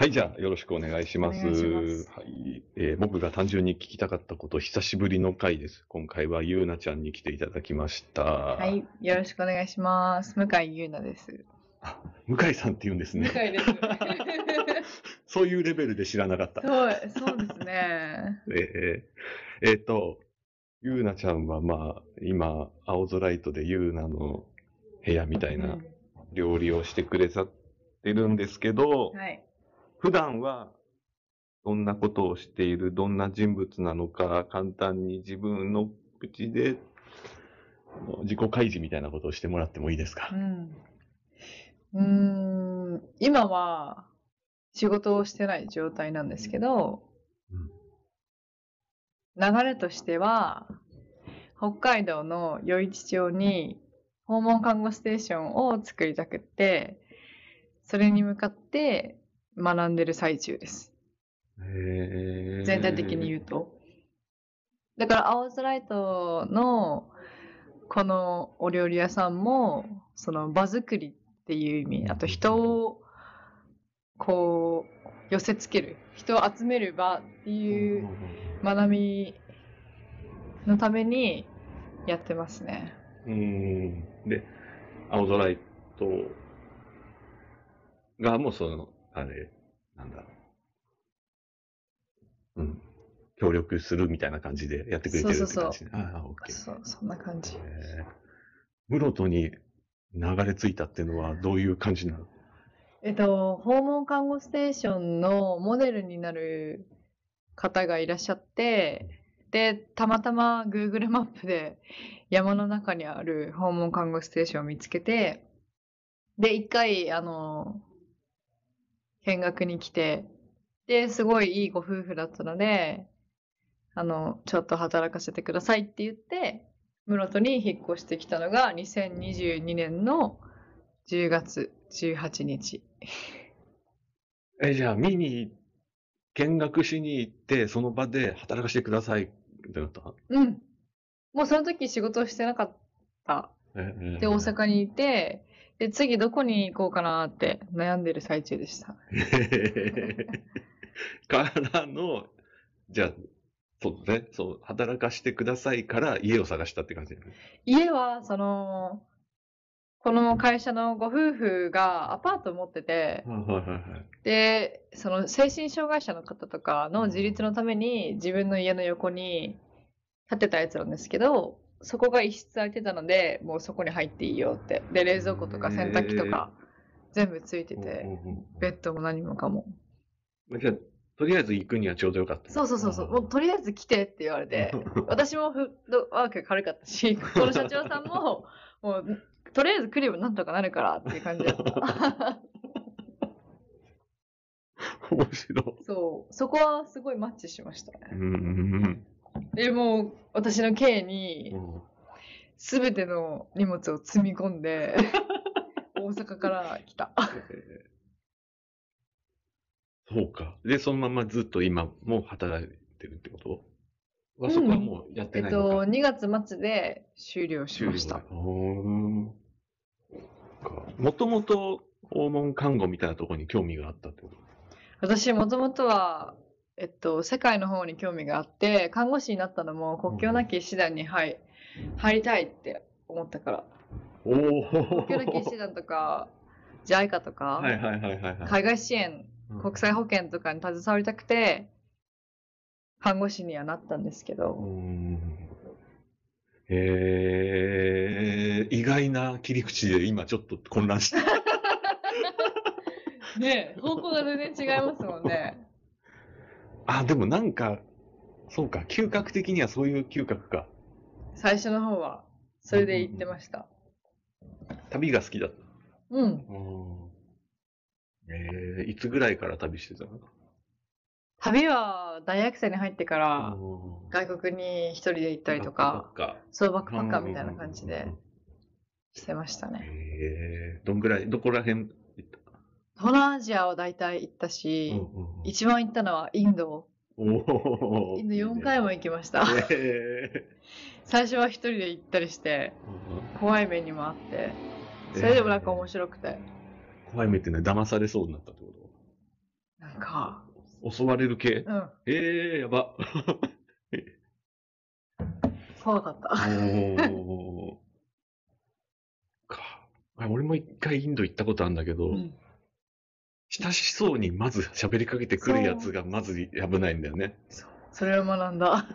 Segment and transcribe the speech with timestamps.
[0.00, 1.44] はい、じゃあよろしくお願いします。
[1.44, 5.84] ますはい、えー僕が単純に聞きたかったこと、久しぶりの回です。
[5.88, 8.24] 今回はゆうなちゃんに来ていただきました。
[8.24, 10.38] ははい、よろしくお願いします。
[10.38, 11.44] 向井優奈です。
[12.26, 13.48] 向井さんって言うんです向ね。
[13.50, 13.64] 井です。
[15.28, 16.62] そういうレベルで知らなかった。
[16.62, 18.40] そう、そうですね。
[18.50, 20.18] えーえーと、
[20.80, 24.46] ゆうなちゃんはまあ、今、青空イトでゆうなの
[25.04, 25.86] 部屋みたいなうん
[26.32, 27.50] 料理をしてくれさっ
[28.02, 29.44] てるんですけど、はい。
[30.00, 30.68] 普段は
[31.64, 36.76] どんなことをしている、どんな人物なのか、簡単に自分の口で
[38.22, 40.30] 自己開示みたいなことをしてもらってもいいですか？
[40.32, 40.36] う。
[40.36, 40.76] ん。
[41.92, 42.02] うー
[42.96, 44.06] ん、今は
[44.72, 47.02] 仕事をしてない状態なんですけど、
[49.36, 50.66] 流れとしては、
[51.58, 53.78] 北海道の余市町に
[54.24, 56.98] 訪問看護ステーションを作りたくって、
[57.84, 59.19] それに向かって
[59.56, 60.92] 学んでる最中です。
[61.58, 63.68] 全体的に言うと。
[64.98, 67.08] だから、青空イトの
[67.88, 71.12] このお料理屋さんも、その場作りっ
[71.46, 73.02] ていう意味、あと人を
[74.18, 78.08] こう寄せつける、人を集める場っていう
[78.62, 79.34] 学び
[80.66, 81.46] のために
[82.06, 82.94] やってますね。
[83.26, 84.04] うん。
[84.26, 84.44] で、
[85.10, 85.58] 青空イ
[85.98, 86.06] ト
[88.20, 89.50] がもうその、あれ、
[89.96, 90.24] なんだろ
[92.56, 92.62] う。
[92.62, 92.82] うん。
[93.36, 95.54] 協力するみたいな感じでやってくれてるって感じ、ね。
[95.54, 96.56] そうそうそうああ、オッケー。
[96.56, 97.56] そう、そんな感じ。
[97.56, 98.20] えー
[98.92, 99.52] 室戸に
[100.16, 102.26] 流れ着いたっていうのはどういう感じなの？
[103.04, 106.88] えっと、訪問看護ステーションのモデルになる
[107.54, 109.06] 方がいらっしゃって、
[109.52, 111.78] で、たまたま Google マップで
[112.30, 115.44] 山の中にある訪問看護ステーションを見つけて、
[116.36, 117.80] で、一回、あの、
[119.24, 120.24] 見学に来て、
[120.86, 123.06] で、すごいいいご夫婦だったので、
[123.94, 126.64] あの、ちょっと働かせてくださいって言って、
[127.06, 130.38] 室戸に引っ越してきたのが2022年の
[131.08, 132.82] 10月18日。
[134.62, 135.50] え、じゃあ見に、
[136.34, 139.26] 見学しに行って、その場で働かせてくださいっ
[139.72, 140.14] てなった？
[140.28, 140.62] うん。
[141.32, 142.76] もうその時仕事をしてなかっ
[143.26, 143.50] た。
[143.74, 145.44] えで、大阪にいて、
[145.80, 148.94] で、次どこに行こうかなって悩んでる最中でした。
[151.26, 152.26] からの、
[152.90, 153.12] じゃあ、
[153.80, 157.22] そうね、そう、働かしてくださいから家を探したって感じね。
[157.64, 159.02] 家は、その、
[160.00, 163.24] この会社のご夫婦がアパートを持ってて。
[164.22, 169.58] で、その精神障害者の方とかの自立のために自分の家の横に
[170.28, 174.82] 建てたやつなんですけど、そこが一室空いてたので、もうそこに入っていいよって。
[174.92, 176.50] で、冷蔵庫とか洗濯機とか
[177.12, 179.64] 全部ついてて、うんうんベッドも何もかも。
[180.50, 180.74] うんじゃあ、
[181.16, 182.50] とりあえず行くにはちょうどよかった。
[182.50, 183.10] そうそうそうそう。
[183.10, 184.72] もうとりあえず来てって言われて、
[185.06, 188.46] 私もフットワーク軽かったし、この社長さんも、
[188.82, 192.40] もう、とりあえず来ればなんとかなるからっていう感じだった。
[195.10, 195.84] 面白い。
[195.84, 196.32] そう。
[196.32, 197.98] そこはすごいマッチしましたね。
[198.12, 198.24] うんう
[198.88, 199.06] ん
[199.54, 201.82] でもう、私の軽うに、ん
[202.62, 204.94] すべての荷物を積み込んで、
[205.96, 207.10] 大阪から来た。
[207.50, 207.90] えー
[210.12, 210.56] そうか。
[210.64, 212.68] で、そのままずっと今も働い
[212.98, 213.62] てるってこと？
[214.38, 215.74] は、そこはもうやってえっないのか。
[215.76, 218.18] と、2月末で終了しました。
[218.18, 219.36] も
[221.16, 224.36] ともと訪問看護みたいなところに興味があったってこと？
[225.06, 226.34] 私、もともとは、
[226.80, 231.38] えっと、世界の方に興味があって、看護師になったのも国境なき医師団に入
[231.98, 233.64] 入りたいって思ったから。
[234.24, 236.26] おお国境なき医師団とか、
[236.86, 238.36] JICA とか、はいはいはいはいはい。
[238.48, 239.26] 海外支援、
[239.60, 241.68] 国際保険とかに携わりたくて、
[242.98, 245.18] 看護師にはなったんですけうど、ん
[246.70, 251.18] えー、意外な切り口で今ちょっと混乱して。
[253.38, 255.69] ねえ方向が全然違いますもんね。
[256.92, 257.78] あ、でもなんか、
[258.48, 260.66] そうか、嗅覚的にはそういう嗅覚か。
[261.36, 262.24] 最初の方は、
[262.62, 263.66] それで言ってました。
[264.90, 265.56] 旅が好きだった。
[266.10, 266.44] うん。
[268.28, 270.10] えー、いつぐらいから旅してたの？
[271.38, 276.10] 旅は大学生に入ってから、うん外国に一人で行ったりとか、
[276.50, 278.08] そうバックパッカーみたいな感じで
[279.14, 279.88] してましたね。
[279.88, 281.88] えー、どんぐらい、どこら辺
[283.00, 285.00] 東南アジアは大体行ったし、
[285.42, 286.86] 一番行ったのはインド。
[287.16, 287.46] インド
[288.18, 289.46] 4回も行きました。
[289.70, 290.46] え
[291.04, 292.74] 最初は一人で行ったりして、
[293.40, 294.52] 怖い目にもあって、
[295.14, 296.36] それでもなんか面白くて。
[297.10, 298.70] 怖い目ってね、騙されそうになったってこ
[299.78, 300.44] なんか、
[300.86, 301.64] 襲われる系？
[301.66, 302.94] うん、ええー、やば。
[305.82, 306.28] 怖かった。
[306.28, 307.76] おー。
[309.48, 309.88] か。
[310.18, 312.34] あ俺も一回インド行ったことあるんだけど、うん
[313.50, 317.36] 親しそうにまず喋りかけてくるやつがまず危ないんだよね。
[317.90, 318.86] それを学んだ。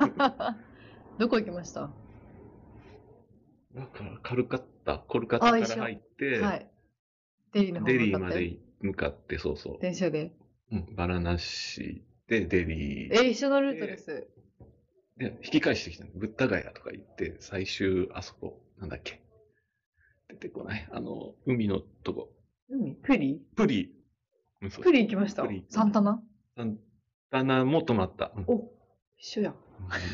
[1.19, 1.91] どこ行きました？
[3.73, 6.71] なんか、カルカッタ、コルカッタから入って、はい。
[7.51, 8.33] デリーの方デリー向かって？
[8.33, 9.77] まで向かって、そうそう。
[9.81, 10.31] 電車で？
[10.71, 13.23] うん、バラナシでデリー。
[13.25, 14.27] え、一緒のルートです。
[15.17, 16.11] で、引き返してきたの。
[16.15, 19.21] ブッダガヤとか行って、最終、あそこ、なんだっけ？
[20.29, 20.87] 出てこない。
[20.89, 22.31] あの、海のとこ。
[22.69, 22.95] 海？
[23.03, 23.41] プリ？
[23.57, 23.93] プリ。
[24.81, 25.43] プリ行きました？
[25.69, 26.21] サンタナ？
[26.57, 26.77] サン
[27.31, 28.31] タナも泊まった。
[28.35, 28.71] うんお、
[29.17, 29.55] 一緒やん。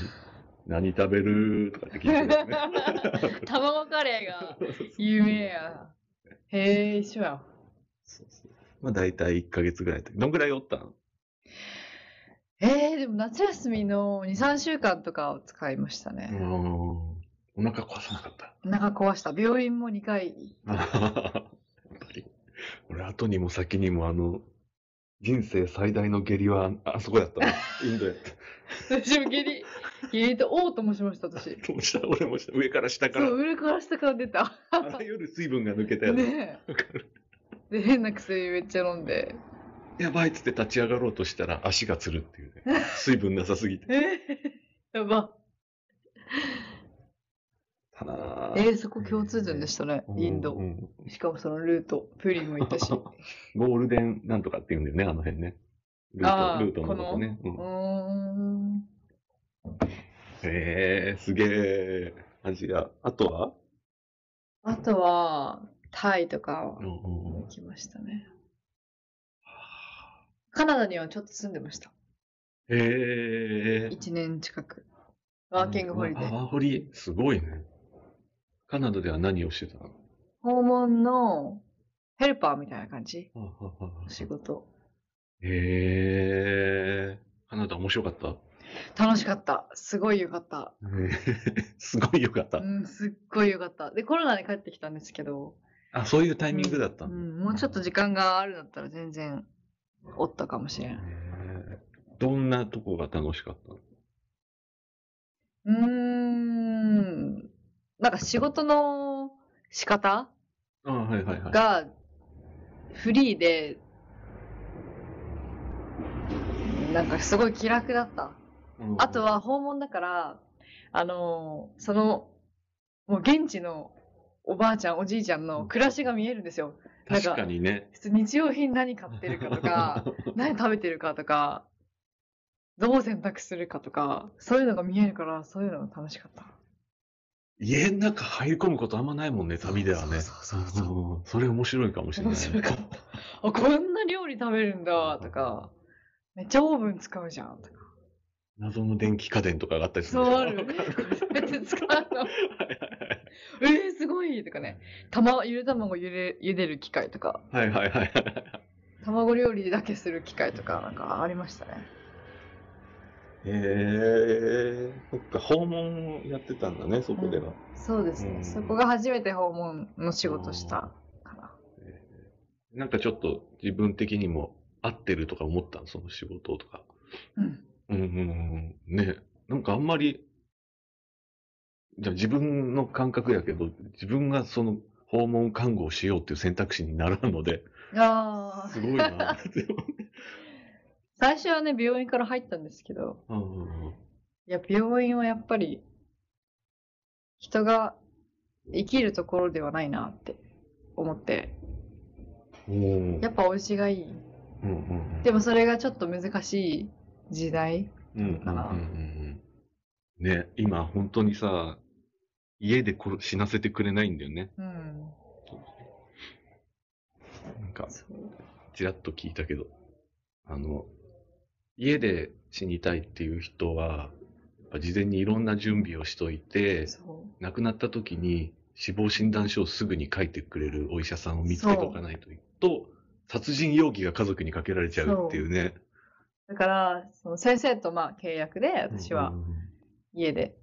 [0.68, 1.72] 何食べる？
[1.74, 3.40] とかって聞いてるよね。
[3.46, 4.58] 卵カレーが
[4.98, 5.90] 有名や。
[6.48, 7.42] へえ、一緒や。
[8.04, 8.52] そうそう
[8.82, 10.04] まあ大体1ヶ月ぐらい。
[10.04, 10.94] どんぐらいおったん？
[12.60, 16.28] えー、でも夏休みの2、3週間とかを使いましたうね。
[16.28, 16.44] ん。
[16.44, 17.16] お
[17.58, 18.54] 腹壊さなかった。
[18.66, 19.34] お腹壊した。
[19.36, 20.56] 病院も2回。
[22.90, 24.42] 俺、後にも先にもあの、
[25.22, 27.52] 人生最大の下痢はあそこやったの。
[27.88, 28.32] インドやった。
[28.96, 29.64] 私も下痢、
[30.12, 31.56] 下痢とおうともしました、私。
[31.58, 32.58] どうした俺もした。
[32.58, 33.38] 上から下からそう、。
[33.38, 34.58] 上から下から出た。
[34.72, 36.16] あらゆる水分が抜けたやつ。
[36.16, 37.10] ねわかる
[37.72, 37.78] え。
[37.80, 39.36] で、変な薬めっちゃ飲んで。
[40.00, 42.82] やばいっつって立ち上がろうとしたら足がつるっていうね。
[42.98, 43.86] 水分なさすぎて。
[43.90, 45.36] えー、やば。
[48.06, 50.62] たなえー、そこ共通点でしたね、インドう。
[50.62, 52.92] んしかもそのルート、プリンも行ったし。
[52.92, 53.04] う
[53.58, 55.56] ゴールデンなんとかって言うんだよね、あの辺ね。
[56.14, 57.40] ルート、あールートのことね。
[57.44, 57.64] うんー
[58.78, 58.88] ん。
[60.44, 62.14] へえ、すげえ。
[62.44, 62.90] アジア。
[63.04, 63.54] あとは？
[64.64, 65.62] あとは、
[65.92, 68.28] タイとか行きましたね。
[70.52, 71.92] カナダにはちょっと住んでました。
[72.70, 73.90] へえ。
[73.92, 74.86] 1年近く。
[75.50, 76.28] ワーキングホリデー。
[76.28, 77.66] あワーホリ、すごいね。
[78.72, 79.90] カナダでは何をしてたの？
[80.42, 81.62] 訪問の
[82.16, 83.30] ヘルパーみたいな感じ？
[84.08, 84.66] 仕事。
[85.42, 87.20] へえ。
[87.50, 88.38] カナダ面白かった？
[89.06, 89.68] 楽しかった。
[89.74, 90.74] すごいよかった。
[91.80, 92.66] すごいよかったう。
[92.66, 93.92] ん、すっごいよかった。
[93.92, 95.54] で、コロナで帰ってきたんですけど、
[95.92, 97.06] あ、そういうタイミングだっただ。
[97.08, 99.46] うんん、もうちょっと時間があるんだったら全然
[100.16, 100.92] おったかもしれん。
[100.92, 101.78] へー
[102.20, 103.80] どんなとこが楽しかったの？
[105.66, 105.72] う。
[108.02, 109.32] なんか仕事の
[109.70, 110.28] 仕方
[110.84, 111.54] あはいはいはい。
[111.54, 111.86] が
[112.94, 113.78] フリーで、
[116.92, 118.32] なんかすごい気楽だった。
[118.80, 120.40] うんあとは訪問だから、
[120.92, 122.28] あのーその、
[123.08, 123.92] もう現地の
[124.44, 126.74] おばあちゃん、おじいちゃんの暮らしが見えるんですよ。
[127.08, 127.88] 確かにね。
[128.04, 130.04] 日用品何買ってるかとか、
[130.36, 131.66] 何食べてるかとか、
[132.80, 136.61] どう洗濯するかとか、そういうのが見えるから、そういうのが楽しかった。
[137.62, 140.22] 家の中入り込むことあんまないもんね、旅ではね。
[140.22, 142.34] そうそうそうそううんそれ面白いかもしれない。
[142.34, 142.84] 面白かった。
[143.48, 145.70] あ、こんな料理食べるんだ、とか、
[146.36, 147.76] めっちゃオーブン使うじゃん、とか。
[148.58, 150.64] 謎の電気家電とかがあったりすそるうある。
[150.64, 150.84] んでしょ？
[150.86, 152.28] これどうやって使うの
[153.62, 154.80] えー、すごいとかね。
[155.12, 158.12] 卵、ゆで卵ゆで、茹でる機械とか、はいはいはいはい。
[159.06, 161.88] 卵料理だけする機械とか、なんかありましたね。
[163.44, 167.54] へえ、そっか、訪問やってたんだね、そこでは。
[167.76, 168.32] そうですね。
[168.36, 170.92] うんそこが初めて訪問の仕事した
[171.24, 171.52] かな。
[172.74, 175.88] なんかちょっと自分的にも合ってるとか思ったの？
[175.88, 176.82] その仕事とか。
[177.38, 177.60] うん。
[177.90, 178.96] うんうんうん。
[178.96, 179.16] ね。
[179.50, 180.24] なんかあんまり、
[182.00, 187.64] じゃあ自分の感覚やけど、自分がその訪問看護をしようっていう選択肢にならんので、
[187.96, 188.70] ああ。
[188.70, 189.68] すごいなって。
[191.22, 193.94] 最初はね、病院から入ったんですけど、うんうんうん
[194.48, 195.80] いや、病院はやっぱり、
[197.38, 197.94] 人が
[198.74, 200.36] 生きるところではないなって
[200.96, 201.54] 思って、
[202.68, 204.06] うんやっぱお家がいい。
[204.64, 206.90] うんうんうんでもそれがちょっと難しい
[207.30, 207.88] 時代。
[208.16, 209.42] うんうんうんかなうんうん
[210.20, 211.78] ね、今本当にさ、
[212.60, 214.50] 家で殺死なせてくれないんだよね。
[214.58, 214.66] うん。
[217.62, 217.88] なんか。
[218.74, 219.68] ちらっと聞いたけど、
[220.48, 220.86] あの、
[221.78, 224.10] 家で死にたいっていう人は、
[224.80, 232.86] 事前にいろんな準備をしといて、そ亡くなった時に死亡診断書をすぐに書いてくれるお医者さんを見つけておかないと、と、
[233.30, 235.74] 殺人容疑が家族にかけられちゃうっていうね。
[236.50, 236.54] う。
[236.54, 239.56] だから、その先生とまあ契約で、私はうん
[240.14, 240.56] 家で、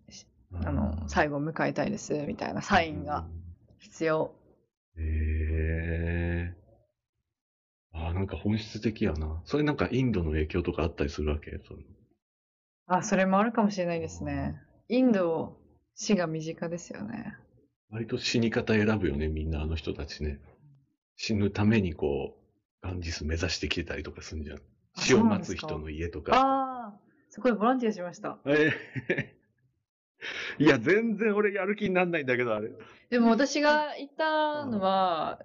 [0.53, 3.27] うんあの、最後を迎えたいです、みたいなサインが。
[3.79, 4.35] 必要。
[4.97, 5.38] へえあ、
[8.19, 9.41] なんか本質的やな。
[9.45, 11.59] それなんかインドの影響とかあったりするわけ？
[11.67, 11.81] その
[12.87, 14.61] あ、それもあるかもしれないですね。
[14.89, 15.57] インド、
[15.95, 17.37] 死が身近ですよね。
[17.91, 20.41] 割と死に方選ぶよね、みんなあの人たちね。
[21.17, 22.37] 死ぬためにこ
[22.83, 24.57] う、ガンジス目指してきてたりとかするんじゃん。
[24.59, 24.61] あ
[25.01, 26.33] 死を待つ人の家とか。
[26.35, 28.39] ああ、すごいボランティアしました。
[28.47, 28.71] え
[30.59, 32.71] ーいや、全然俺やる気になんないんだけど、あれ。
[33.11, 35.41] でも私が行ったのは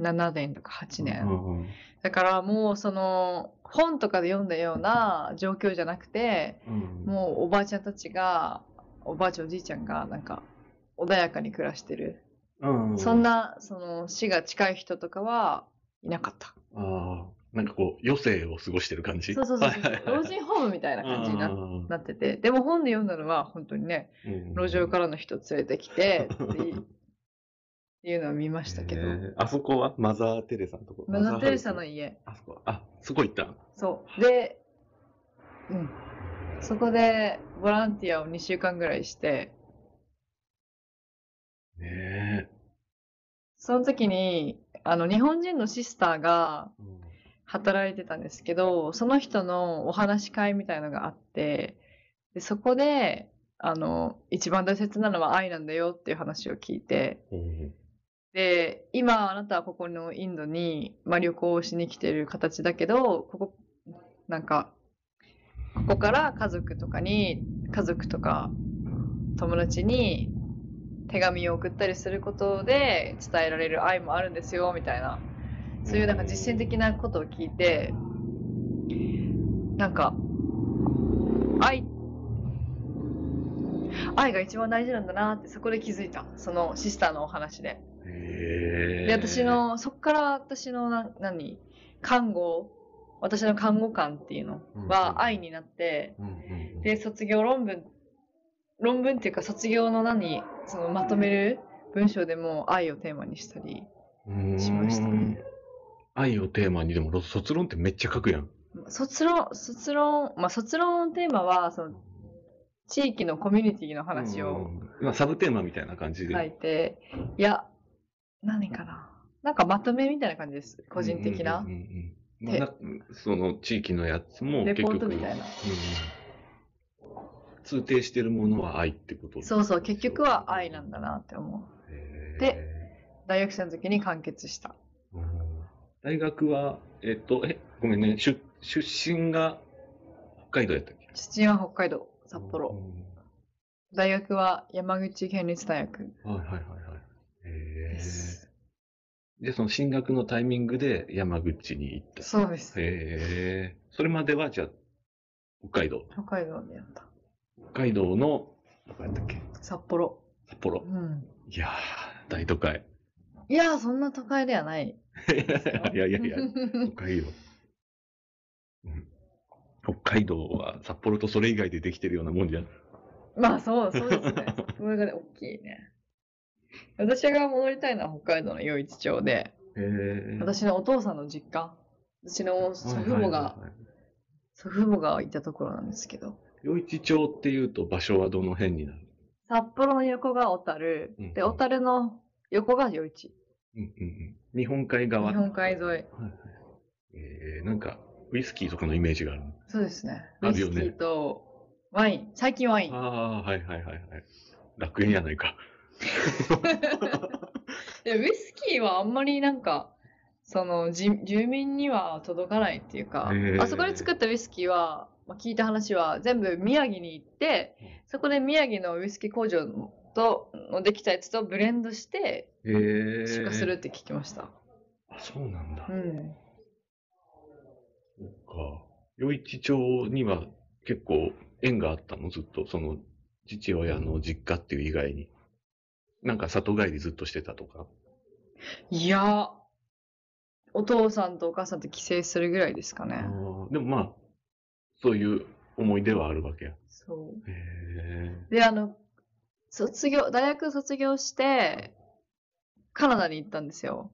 [0.00, 1.22] 2017年とか8年。
[1.22, 1.66] うんうん
[2.02, 8.60] だからもうその本とかで読んだような状況じゃなくて、うんもうおばあちゃんたちが、
[9.06, 10.42] おばあちゃんおじいちゃんがなんか
[10.98, 12.20] 穏やかに暮らしてる。
[12.60, 15.64] うんそんなその死が近い人とかは
[16.04, 16.48] いなかった。
[16.76, 17.24] ああ、
[17.54, 19.32] なんかこう、余生を過ごしてる感じ？
[19.32, 19.70] そうそうそう
[20.04, 22.36] 老人ホームみたいな感じになうんなってて。
[22.36, 26.28] でも本で読んだのは本当にね、うん路上からの人連れてきて
[28.04, 29.00] っていうのを見ましたけど。
[29.00, 29.32] えー。
[29.38, 29.94] あそこは？
[29.96, 31.06] マザー・テレサのとこ？
[31.08, 32.18] マザー・テレサの家。
[32.26, 33.44] あそこ、あ、そこ行った？
[33.44, 34.20] んそう。
[34.20, 34.60] で、
[35.70, 35.90] うん。
[36.60, 39.52] そこでボランティアを2週間ぐらいして、
[41.78, 42.50] ね
[43.56, 46.70] その時に、あの、日本人のシスターが
[47.46, 51.74] 働いてたんですけど、その人のお話し会みたいのがあって、
[52.34, 57.74] でそこで、あの、一番大切なのは愛なんだよっていう話を聞いて、うん
[58.34, 63.54] で、今あなたはここのインドに、まあ、旅行をしに来てる形だけど、ここ、
[64.26, 64.70] なんか、
[65.76, 68.50] ここから家族とかに、家族とか
[69.38, 70.28] 友達に
[71.08, 75.20] 手紙を送ったりすることで伝えられる愛もあるんですよ、みたいな。
[75.84, 77.94] そういうなんか実践的なことを聞いて、
[79.76, 80.12] なんか、
[81.60, 81.84] 愛、
[84.16, 86.24] 愛が一番大事なんだなってそこで気づいた。
[86.36, 87.93] そのシスターのお話で。
[89.06, 91.58] で、私、の、そっから私のな、何、
[92.00, 92.70] 看護、
[93.20, 97.82] 私の看護官っていうのは愛になって、うんで、卒業論文、
[98.78, 101.60] 論文っていうか卒業の何、そのまとめる
[101.94, 103.82] 文章でも愛をテーマにしたり、
[104.58, 105.42] しましたね。
[106.14, 108.48] 愛をテーマに、でも卒論ってめっちゃ書くやん。
[108.88, 111.94] 卒論、卒論、まあ卒論のテーマは、その、
[112.88, 115.04] 地域のコミュニティの話をうん。
[115.04, 116.34] まあ、サブテーマみたいな感じで。
[116.34, 116.98] 書いて、
[117.38, 117.64] いや、
[118.44, 119.10] 何かな。
[119.42, 120.82] なんかまとめみたいな感じです。
[120.88, 121.72] 個人的なうんうん。
[121.72, 122.68] うんうんまあな
[123.12, 125.44] その地域のやつもレポ結局ートみたいな。
[125.64, 125.78] うんうん
[127.64, 132.40] 通底してるものは愛ってことそうそう、結局は愛なんだなって思う。
[132.40, 132.58] で
[133.26, 134.74] 大学生の時に完結した。
[135.14, 135.22] うん
[136.02, 139.58] 大学は、えっと、え、ごめんね、出出身が
[140.50, 141.08] 北海道やったっけ？
[141.14, 142.68] 出身は北海道、札う幌。
[142.70, 142.74] ん
[143.94, 146.60] 大学は山口県立大学はいはいはいは
[146.93, 146.93] い。
[149.40, 152.22] でその進学のタイミングで山口に行った。
[152.22, 152.80] そうです。
[152.80, 153.76] へえ。
[153.90, 154.68] それまでは、じゃあ、
[155.68, 156.06] 北海道。
[156.12, 157.04] 北海道でやった。
[157.72, 158.54] 北海道の、
[158.86, 159.42] どこやったっけ？
[159.60, 160.22] 札幌。
[160.48, 160.98] 札幌う。
[160.98, 161.24] ん。
[161.50, 162.84] いやー、大都会。
[163.48, 164.96] いやー、そんな都会ではない。
[165.92, 166.38] いやいやいや、
[166.94, 167.28] 北海道。
[168.84, 169.08] うん
[169.86, 172.66] 北海道は札幌とそれ以外でできてるようなもんじゃん。
[173.36, 174.46] まあそう、そうですね。
[174.78, 175.92] それがね、大きいね。
[176.98, 179.52] 私が戻りたいのは北海道の余市町で。
[180.40, 181.74] 私のお父さんの実家、
[182.24, 183.56] 私の祖父母が、
[184.54, 188.98] 祖父母がいたところなんですけど、余市町っていうと場所はどの辺になる？
[189.48, 193.34] 札幌の横が小樽、うんで、小樽の横が余市。
[193.76, 193.90] うんうん
[194.54, 194.58] うん。
[194.60, 195.30] 日本海側。
[195.30, 195.82] 日本海沿い。
[195.82, 196.04] はいはい。
[197.14, 197.98] えー、なんか、
[198.30, 199.42] ウイスキーとかのイメージがある。
[199.68, 200.24] そうですね。
[200.40, 202.30] あるよねウイスキーとワイン。
[202.34, 202.94] 最近ワイン。
[202.94, 204.02] ああ、はいはいはいはい。
[204.78, 205.56] 楽園やないか。
[208.04, 209.90] でウイスキーはあんまりなんか、
[210.44, 219.66] そのじ住民には届かないっていうかへー、あそこで作ったウイスキーは、まあ、聞いた話は全部宮城に行ってうん、そこで宮城のウイスキー工場
[220.14, 222.48] とのできたやつとブレンドして。
[222.64, 224.48] 出荷するって聞きました。
[225.10, 225.86] あ、そうなんだ。
[225.88, 226.34] うん。
[228.18, 228.84] そっか。
[229.20, 230.44] 余市町には
[230.86, 231.32] 結構
[231.62, 232.30] 縁があったの？
[232.30, 232.96] ずっと、その
[233.46, 235.28] 父親の実家っていう以外に。
[236.24, 237.86] なんか里帰りずっとしてたとか？
[238.90, 239.50] いや、
[240.72, 243.14] お父さんとお母さんと帰省するぐらいですかあね。
[243.14, 244.12] ーでもまあ、
[245.02, 246.72] そういう思い出はあるわけや。
[246.88, 247.50] そう。
[247.50, 248.96] へで、あの、
[249.68, 251.92] 卒業、大学卒業して、
[252.92, 254.10] カナダに行ったんですよ。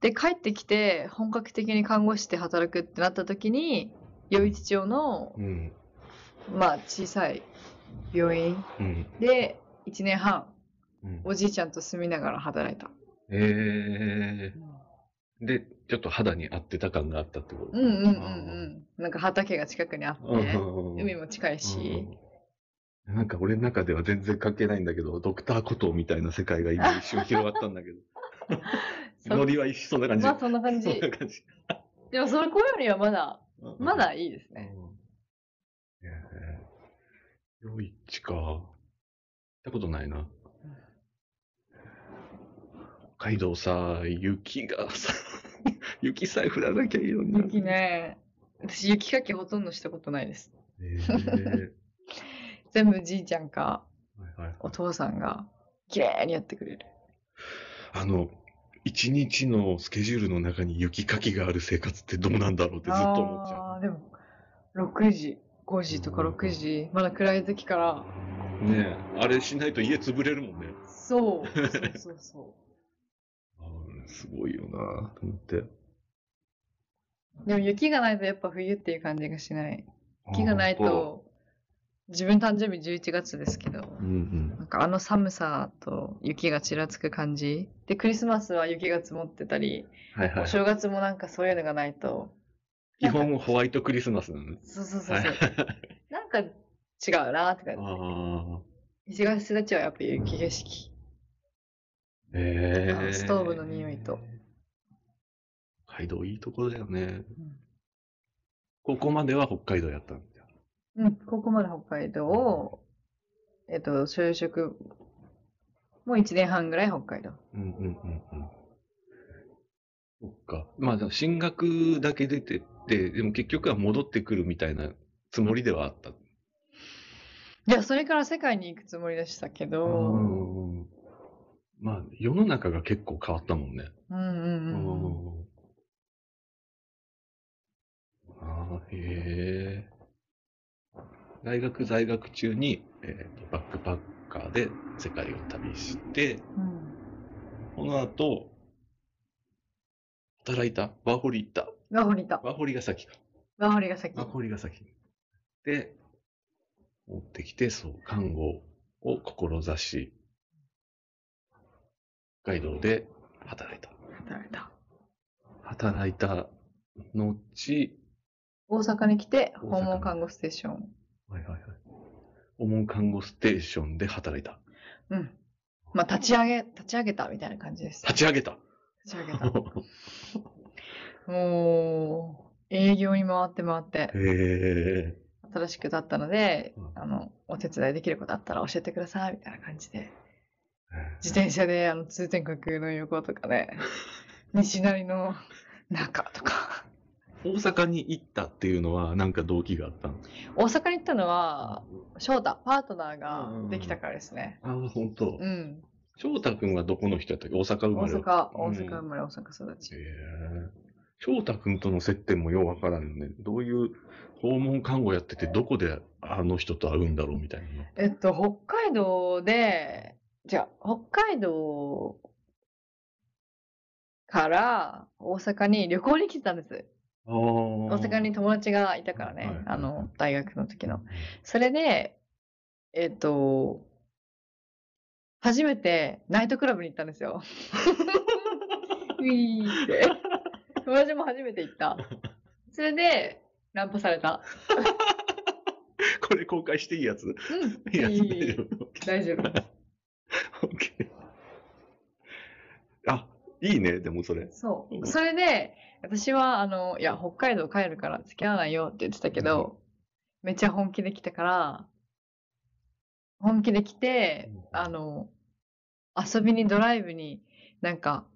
[0.00, 3.92] で、帰ってきて、本格的に看護師で働くってなった時に、
[4.32, 5.72] 余市町のえ。、うん。
[6.48, 7.42] まあ、小さい
[8.12, 9.06] 病院うん。
[9.20, 10.55] で、1年半、うん、
[11.24, 12.86] おじいちゃんと住みながら働いた。
[12.86, 12.90] へ
[13.30, 14.54] え。
[15.40, 17.72] で、ちょっと肌に合ってた感があったってこと？
[17.72, 19.02] うんうんうんうん。
[19.02, 20.36] なんか畑が近くにあって、う
[20.96, 28.00] ん海も近いし、うんなんか俺の中では全然関係ないんだけど、ドクターコトーみたいな世界が今一瞬広がったんだけど。
[29.20, 30.24] そノリは一緒そんな感じ。
[30.24, 31.44] まあそんな感じ感じ。
[32.10, 33.40] でもその子よりはまだ、
[33.78, 34.74] まだいいですうんね。
[36.02, 36.66] ええ
[37.62, 38.32] 夜市か。
[38.34, 38.62] 行っ
[39.62, 40.26] たことないな。
[43.18, 45.12] 北海道さ、雪がさ、
[46.02, 47.38] 雪さえ降らなきゃいいのにな。
[47.40, 48.18] 雪ね。
[48.60, 50.52] 私雪かきほとんどしたことないです。
[50.80, 51.72] ええ
[52.72, 53.84] 全部じいちゃんか
[54.18, 55.46] はいはいお父さんが
[55.88, 56.86] 綺麗にやってくれる。
[57.94, 58.30] あの、
[58.84, 64.00] 一日のスケジュールの中に雪かきがある生活ってどうなんだろうってずっと思っちゃあーでも、
[64.74, 68.04] 6時、5時とかうん6時、まだ暗い時から、
[68.62, 68.70] う。
[68.70, 70.66] ねえ、あれしないと家潰れるもんね。
[70.86, 72.65] そう、そうそうそあー
[74.06, 75.56] すごいよなと思って。
[75.56, 75.68] う。
[77.46, 79.84] でも雪がないとやっぱ冬っていう感じがしない。
[80.28, 81.24] 雪がないと、
[82.08, 84.54] 自分誕生日11月ですけど、うんうん。
[84.58, 87.68] なんかあの寒さと雪がちらつく感じ。
[87.86, 90.42] で、クリスマスは雪が積もってたり、はいはい。
[90.44, 92.30] お正月もなんかそういうのがないと、
[92.98, 94.58] 基本ホワイトクリスマスなのね。
[94.64, 95.66] そうそうそうはいそう。
[96.10, 96.48] なんか違
[97.28, 97.82] うなって感じ。
[97.82, 98.60] ああ。
[99.08, 100.95] 1月1日はやっぱ雪景色。
[102.32, 104.18] えストーブの匂いと。
[105.86, 107.00] 北海道いいところだよね。
[107.00, 107.56] うん
[108.86, 110.46] ここまでは北海道やったんだよ。
[110.98, 112.78] うん、ここまで北海道を、
[113.68, 114.78] えっと、就職
[116.04, 117.30] もう1年半ぐらい北海道。
[117.52, 118.50] うんうんうんうん。
[120.20, 120.66] そっか。
[120.78, 124.90] まあ、進学だけ出てって、でも結局は戻ってくるみたいな
[125.32, 126.10] つもりではあった。
[126.10, 126.12] い
[127.66, 130.86] や、それから世界に行くつもりでしたけど、うん
[131.78, 133.84] まあ、世の中が結構変わったもんね。
[134.10, 135.46] うんうんうんうん。
[138.40, 139.90] ああ、へえ。
[141.44, 143.98] 大学在学中に、えーとバックパッ
[144.28, 146.92] カーで世界を旅して、うん
[147.76, 148.50] この後、
[150.46, 150.90] 働いた？
[151.04, 151.68] ワーホリ行った？
[151.90, 152.40] ワーホリいた。
[152.42, 153.12] ワーホリが先か。
[153.58, 154.16] ワーホリが先。
[154.16, 154.82] ワーホリが先。
[155.64, 155.92] で、
[157.06, 158.62] 持ってきて、そう、看護
[159.02, 160.12] を志し、
[162.46, 163.08] 北海道で
[163.44, 163.90] 働いた。
[164.24, 164.70] 働いた。
[165.64, 166.46] 働いた
[167.12, 167.40] 後、
[168.68, 170.72] 大阪に来て、訪問看護ステーション。
[171.28, 171.60] はいはいはい。
[172.58, 174.60] 訪問看護ステーションで働いた。
[175.10, 175.30] うん。
[175.92, 178.06] まあ、立ち上げ、立ち上げたみたいな感じです。
[178.06, 178.56] 立ち上げた。
[179.04, 179.52] 立ち上げた。
[181.32, 185.16] もう、営業に回って回って、へえ。
[185.52, 190.12] 新しく立ったのでうん、あの、お手伝いできることあったら教えてください、みたいな感じで。
[191.22, 193.76] 自転車で、あの、通天閣の横とかね、
[194.52, 195.34] 西成の
[195.90, 196.84] 中とか。
[197.44, 200.14] 大阪に行ったっていうのは何か動機があったの？
[200.56, 201.82] 大阪に行ったのは、
[202.18, 204.58] 翔太、パートナーができたからですね。
[204.62, 205.38] ああ、本当。
[205.40, 205.82] うん。
[206.16, 207.56] 翔太くんはどこの人やったっけ？
[207.56, 208.14] 大阪生大まれ。
[208.14, 209.98] 阪、うん大阪生まれ、大阪育ちへ。
[209.98, 210.02] え。
[211.18, 213.28] 翔太くんとの接点もようわからんよね。
[213.38, 213.90] どういう
[214.40, 217.66] 訪問看護やってて、どこであの人と会うんだろうみたいな。
[217.96, 220.15] えっと、北海道で、
[220.46, 222.20] じゃあ、北海道
[224.28, 226.84] から大阪に旅行に来てたんです。
[227.26, 231.00] 大大阪に友達がいたからねはいはい、あの、大学の時の。
[231.42, 232.16] それで、
[232.92, 233.84] えっと、
[235.40, 237.42] 初めてナイトクラブに行ったんですよ。
[239.18, 240.08] ウィーって。
[240.84, 241.96] 友達も初めて行った。
[242.70, 244.42] それで、ナンパされた。
[246.22, 247.26] これ公開していいやつ？
[247.26, 247.34] うん。
[247.92, 249.75] いいやつ大丈夫。
[250.62, 250.66] 大丈夫。
[250.66, 251.26] オッケー。
[253.08, 253.26] あ、
[253.60, 254.48] いいね、でもそれ。
[254.50, 255.06] そうう。
[255.06, 259.78] それで、私は、あの、いや、北海道帰るから付き合わないよって言ってたけど、
[260.42, 261.86] めっちゃ本気で来たから、
[263.38, 265.28] 本気で来てうん、あの、
[266.16, 267.42] 遊びにドライブに、
[267.80, 268.26] なんか、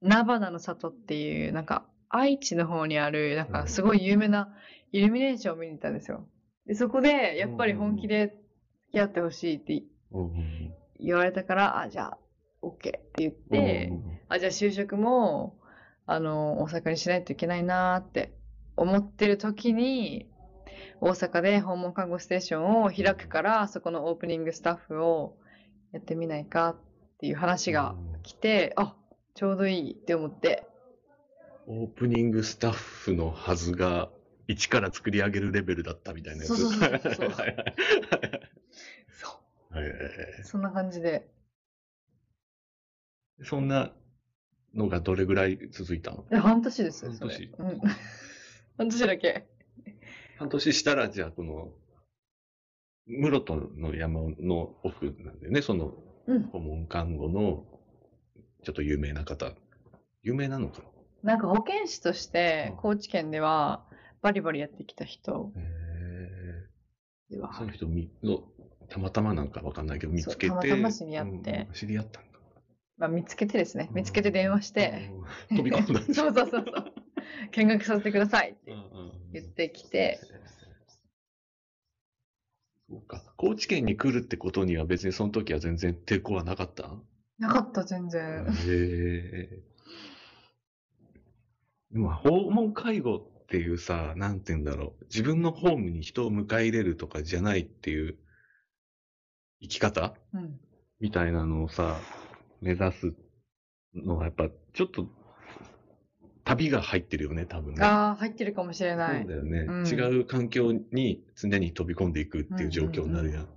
[0.00, 4.54] 菜花の里っていう、なんか、愛知の方にある、なんか、すごい有名な
[4.92, 6.28] イルミネーションを見に行ったんですよ。
[6.66, 8.28] で、そこで、やっぱり本気で
[8.86, 9.82] 付き合ってほしいって
[11.00, 12.18] 言われたから、あ、じゃあ、
[12.62, 15.58] OK って言って、うんあ、じゃあ就職も、
[16.06, 18.32] あの、大阪にしないといけないなーって
[18.76, 20.28] 思ってる時に、
[21.00, 25.36] 大阪で訪問看護ステーションを開くから、そこのオープニングスタッフを
[25.92, 26.76] やってみないかっ
[27.18, 28.94] ていう話が来て、あ、
[29.34, 30.66] ちょうどいいって思って、
[31.66, 34.10] オープニングスタッフのはずが、
[34.46, 36.56] 一から作り上げるレベルだったみたいなやつ。
[36.56, 37.30] そうそうそうそう
[39.78, 41.28] はいはいそんな感じで、
[43.44, 43.92] そんな
[44.74, 46.24] のがどれぐらい続いたの？
[46.30, 47.34] え、半年ですよ、半それ。
[47.36, 47.80] 年うん。
[48.76, 49.46] 半年だけ。
[50.38, 51.72] 半年したら、じゃあこの、
[53.06, 55.94] 室戸の山の奥なんでね、その
[56.26, 56.42] うん。
[56.48, 57.64] 訪問看護の
[58.64, 59.52] ちょっと有名な方。
[60.22, 60.82] 有名なのか
[61.22, 61.34] な？
[61.34, 63.84] なんか保健師としてうん高知県では
[64.22, 65.60] バリバリやってきた人へ
[67.30, 67.34] え。
[67.36, 68.42] ではその人みの、
[68.88, 70.48] たまたまなんかわかんないけど見つけて。
[70.48, 72.38] たまたま知り合ってうん知り合ったんだ。
[72.96, 75.10] まあ、見つけてですね見つけて電話して、
[75.50, 75.56] うん。
[75.58, 76.92] 飛び込んだ そうそうそうそう
[77.52, 78.72] 見学させてくださいって
[79.32, 80.18] 言ってきて、
[82.88, 83.22] そうか。
[83.36, 86.96] 高知県に来るってことには別にその時は全然抵抗はなかった？
[87.38, 89.62] なかった全然、へえ。
[91.92, 95.04] でも、訪問介護っていうさ、なんて言うんだろう。
[95.04, 98.18] 自分のホームに人を迎え入れるとかじゃないっていう
[99.60, 100.14] 生き方？
[100.34, 100.60] うん、
[101.00, 101.96] みたいなのをさ、
[102.60, 103.14] 目指す
[103.94, 105.06] のはやっぱちょっと
[106.44, 107.84] 旅が入ってるよね、多分ね。
[107.84, 113.48] ああ入ってるかもしれないそうだよね、うん違う環境に常に飛び込んでいくっていう状況になるやん。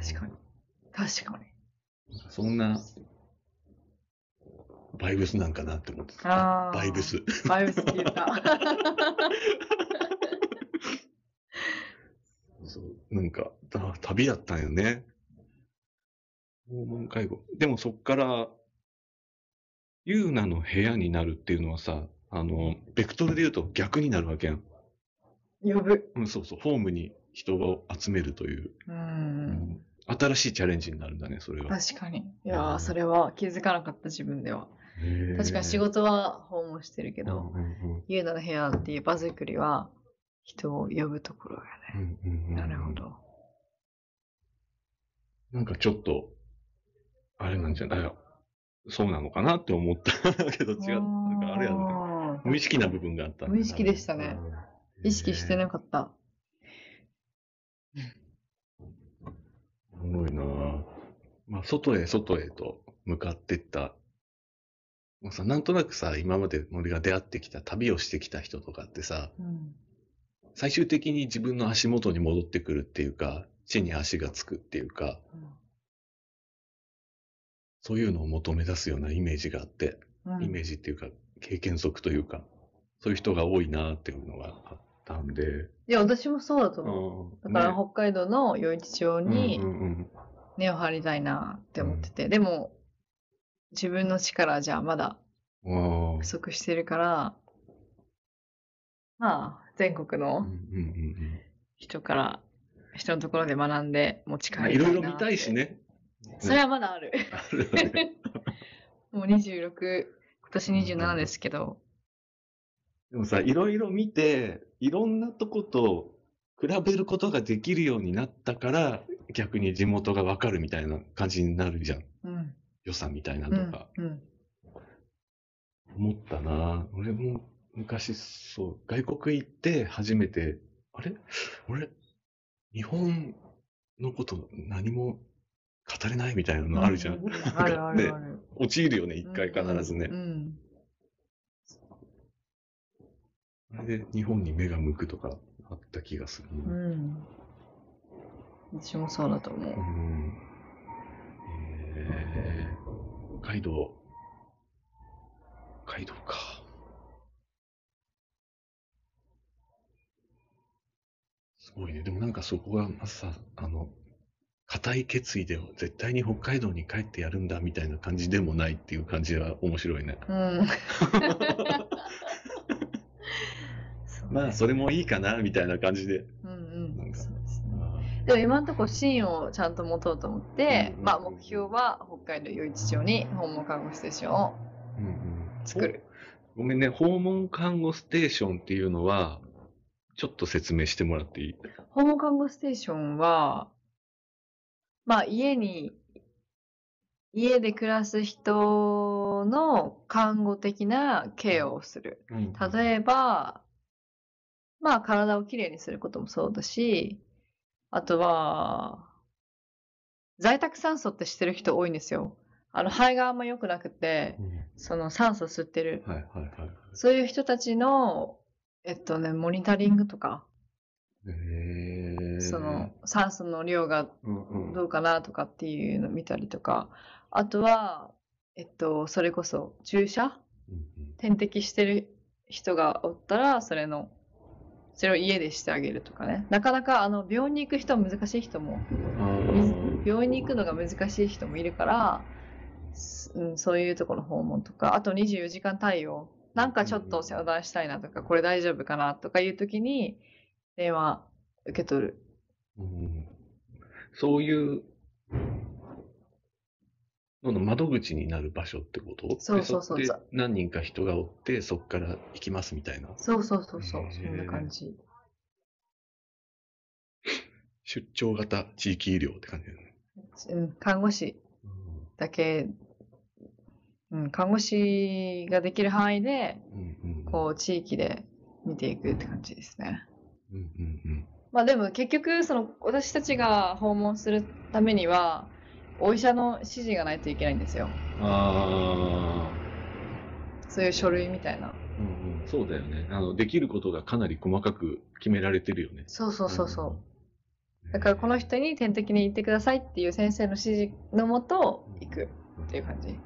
[0.00, 0.32] 確かに
[0.92, 1.46] 確かに
[2.16, 2.22] に。
[2.30, 2.80] そんな、
[4.98, 6.70] バイブスなんかなって思ってた。
[6.74, 7.22] バイブス。
[7.46, 8.26] バイブスって言った
[12.66, 15.04] そう、なんか、た旅だったんよね。
[16.68, 17.42] 訪問介護。
[17.58, 18.48] でもそっから、
[20.04, 24.62] ユーナの部屋になるっていうのはさ、あの、ベクトルで言うと逆になるわけやん。
[25.62, 26.12] 呼ぶ。
[26.14, 31.68] うん、そうそう、ホームに人を集めるという、うん新しいチャレンジになるんだね、それは。
[31.68, 32.18] 確かに。
[32.44, 34.68] いやそれは気づかなかった自分では。
[35.36, 37.52] 確かに仕事は訪問してるけけど、
[38.08, 39.90] ユーナの部屋っていう場作りは
[40.46, 42.18] 人を呼ぶところうんやね。
[42.24, 43.12] うんうんうんなるほど。
[45.52, 46.30] なんかちょっと、
[47.38, 48.12] あれなんじゃない
[48.88, 51.02] そうなのかなって思ったけど違う。
[51.02, 52.40] なんかあれやんね。
[52.44, 54.38] 無意識な部分があったんだ無意識でしたね。
[55.02, 56.12] 意識してなかった。
[57.96, 58.02] す
[60.12, 60.84] ごいなぁ
[61.48, 63.94] まあ、外へ外へと向かってった。
[65.22, 69.74] もうさ、なんとなくさ、今まで俺が出会ってきた、旅をしてきた人とかってさ、うん
[70.56, 75.20] 最終的に自分の足元に戻ってくるっていうか、地に足がつくっていうか、
[77.82, 80.44] そういうのを求め出すようなイメージがあって、うん。
[80.44, 81.08] イメージっていうか、
[81.40, 82.42] 経験則というか、
[83.00, 85.68] そういう人が多いなっていうのがあったんで。
[85.88, 87.44] いや、私もそうだと思う。
[87.44, 87.74] だからね。
[87.74, 90.10] 北海道の余市町にうんうんうん。
[90.56, 92.72] 根を張りたいなって思ってて、でも
[93.72, 95.18] 自分の力じゃまだ
[95.62, 97.34] 不足してるから、
[99.18, 100.50] まあ全国のうんうんう
[100.82, 101.40] ん
[101.78, 102.40] 人から、
[102.94, 105.52] 人のところで学んで持ち帰りたいろいろ見たいし。
[105.52, 105.76] ね。
[106.38, 107.12] それはまだある。
[107.32, 108.12] あるよね。
[109.12, 110.06] もう26、
[110.40, 111.78] 今年27ですけど、
[113.10, 116.14] でもさ、いろいろ見て、いろんなとこと
[116.60, 122.04] 比べることができるようになったから、逆に地元がわかるみたいな感じになるじゃん。
[122.24, 122.54] うん。
[122.84, 123.88] 良さみたいなうんとか。。
[123.98, 124.22] うん。
[125.96, 130.58] 思ったな俺も昔そう、外国行って初めて、
[130.94, 131.14] あれ？
[131.68, 131.90] 俺、
[132.72, 133.34] 日本
[134.00, 137.16] のこと何も語れないみたいなのあるじゃん。
[137.16, 138.40] うあるあるあねる。
[138.56, 140.14] 陥るよね、一回必ずねう。
[140.14, 140.58] ん。
[143.78, 145.36] あれで日本に目が向くとか
[145.70, 146.72] あった気がするな。
[146.72, 147.26] うん。
[148.72, 149.74] 私もそうだと思う。
[149.74, 150.32] うん。
[151.96, 153.92] えー、北海道。
[155.84, 156.55] 北海道か。
[161.76, 162.02] ごいね。
[162.02, 163.88] でもなんかそこがさ、あの、
[164.66, 170.18] 固い決意で絶対に北海道に帰ってやるんだみたいな感じでもないっていう感じは面白いね。
[170.28, 170.66] うん。
[174.32, 176.24] まあ、それもいいかなみたいな感じで。
[176.42, 176.54] うんう
[176.88, 176.96] ん。
[176.96, 177.66] なんかそうですね。
[178.26, 184.56] でも今のところ芯をちゃんと持とうと思って、うんうんまあ目標は北海道余市町に訪問看護ステーションを
[184.98, 185.14] うんうん
[185.64, 186.02] 作る。
[186.56, 189.40] ごめんね、訪問看護ステーションっていうのは、
[190.16, 191.54] ちょっと説明してもらっていい？
[191.90, 193.68] 訪問看護ステーションは、
[195.04, 195.92] まあ家に、
[197.32, 202.24] 家で暮らす人の看護的なケアをする。
[202.30, 203.60] 例えば、
[204.80, 207.20] まあ体をきれいにすることもそうだし、
[207.90, 209.04] あとは、
[210.38, 212.36] 在宅酸素って知ってる人多いんですよ。
[212.72, 216.04] あの肺があんま良くなくて、うんその酸素吸ってる。
[216.06, 216.70] はいはいはい。
[216.92, 218.38] そういう人たちの、
[218.86, 220.44] えっとね、モニタリングとか、
[221.26, 222.40] へー。
[222.40, 224.72] その、酸素の量がうんうん。
[224.74, 226.88] どうかなとかっていうのを見たりとか、
[227.32, 228.12] あとは、
[228.54, 230.38] えっと、それこそ注射？
[230.70, 230.86] うん
[231.18, 232.14] 点滴してる
[232.46, 234.08] 人がおったら、それの、
[234.94, 236.46] それを家でしてあげるとかね。
[236.50, 238.86] なかなか、あの、病院に行く人は難しい人も、
[240.04, 242.24] 病院に行くのが難しい人もいるから、
[242.92, 246.28] すうん、そういうところの訪問とか、あと24時間対応。
[246.56, 250.18] なんかちょっと相談したいなとか、これ大丈夫かなとかいうときに、
[250.76, 251.22] 電話
[251.66, 252.22] 受け取る。
[252.78, 253.26] うん
[254.18, 254.82] そういう
[257.42, 259.36] のの窓口になる場所ってこと？
[259.38, 263.10] そうそうそうでこで何人か人がおって、そこから行きますみたいな。
[263.18, 264.96] そうそうそうそうそんな感じ。
[267.84, 269.94] 出張型地域医療って感じだよね。
[270.48, 271.36] うん、看護師
[272.16, 272.66] だけ、
[274.12, 278.24] うん、看護師ができる範囲で、うんうんうんこう、地域で
[278.64, 280.04] 見ていくって感じですね。
[280.52, 285.48] うんうんまあでも結局、その、私たちが訪問するためには、
[285.98, 287.86] お医者の指示がないといけないんですよ。
[288.18, 288.26] うん。
[288.26, 289.50] あ
[290.68, 291.68] そういう書類みたいな。
[291.68, 293.06] あ、うんうん、そうだよね。
[293.10, 296.04] あの、できることがかなり細かく決められてるよね。
[296.06, 296.90] そうそうそうそう。
[296.90, 296.96] うん
[297.92, 302.28] だからこの人に点滴に行ってくださいっていう先生の指示のもと行く
[302.64, 303.18] っていう感じ。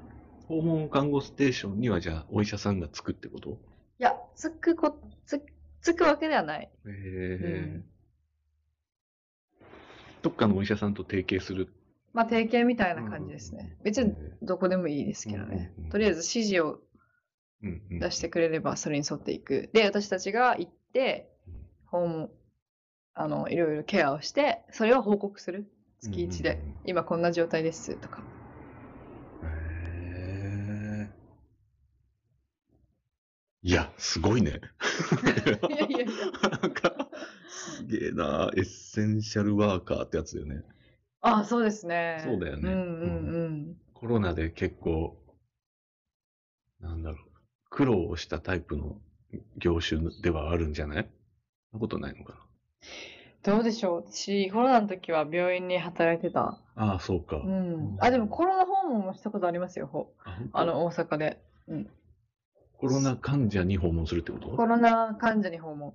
[0.57, 3.59] い訪問看護ステーションにはじゃあお医者さんがつくってこと？
[3.99, 5.43] や、つくこ、つ、
[5.81, 6.63] つくわけではない。
[6.63, 7.81] へえ、
[10.23, 11.69] どっかのお医者さんと提携する？
[12.13, 13.77] まあ提携みたいな感じですね。
[13.85, 15.91] 別にへどこでもいいですけどねうんうんうん。
[15.91, 16.81] とりあえず指示を
[17.63, 19.71] うんうん出してくれればそれに沿っていく。
[19.73, 21.31] で、私たちが行って、
[21.87, 22.31] 訪問、
[23.15, 25.71] あの、いろいろケアをして、それを報告する。
[26.01, 26.75] 月1でうんうんうん。
[26.87, 28.25] 今こんな状態ですとか。
[33.71, 34.51] いや、すごいね。
[34.51, 36.07] いやいやいや。
[36.61, 37.09] なんか、
[37.49, 38.51] すげえな。
[38.57, 40.65] エッセンシャルワーカーってやつだよね。
[41.21, 42.21] ああ、そうですね。
[42.25, 43.77] そうだよねうんうんうん。
[43.95, 45.17] コロナで結構、
[46.81, 47.19] なんだろう、
[47.69, 48.97] 苦労をしたタイプの
[49.57, 51.09] 業種ではあるんじゃない？
[51.71, 52.45] そんなことないのか
[53.45, 56.41] どうでしょう私、コロナの時は病院に働いてた。
[56.41, 56.59] な。
[56.75, 57.37] ああ、そうか。
[57.37, 57.97] うん。
[58.01, 59.87] あ、でもコロナ訪問もしたことありますよ。
[59.87, 60.13] ほ
[60.55, 61.41] あの、大阪で。
[62.81, 64.49] コロナ患者に訪問するってこと？
[64.57, 65.91] コロナ患者に訪問。
[65.91, 65.93] へ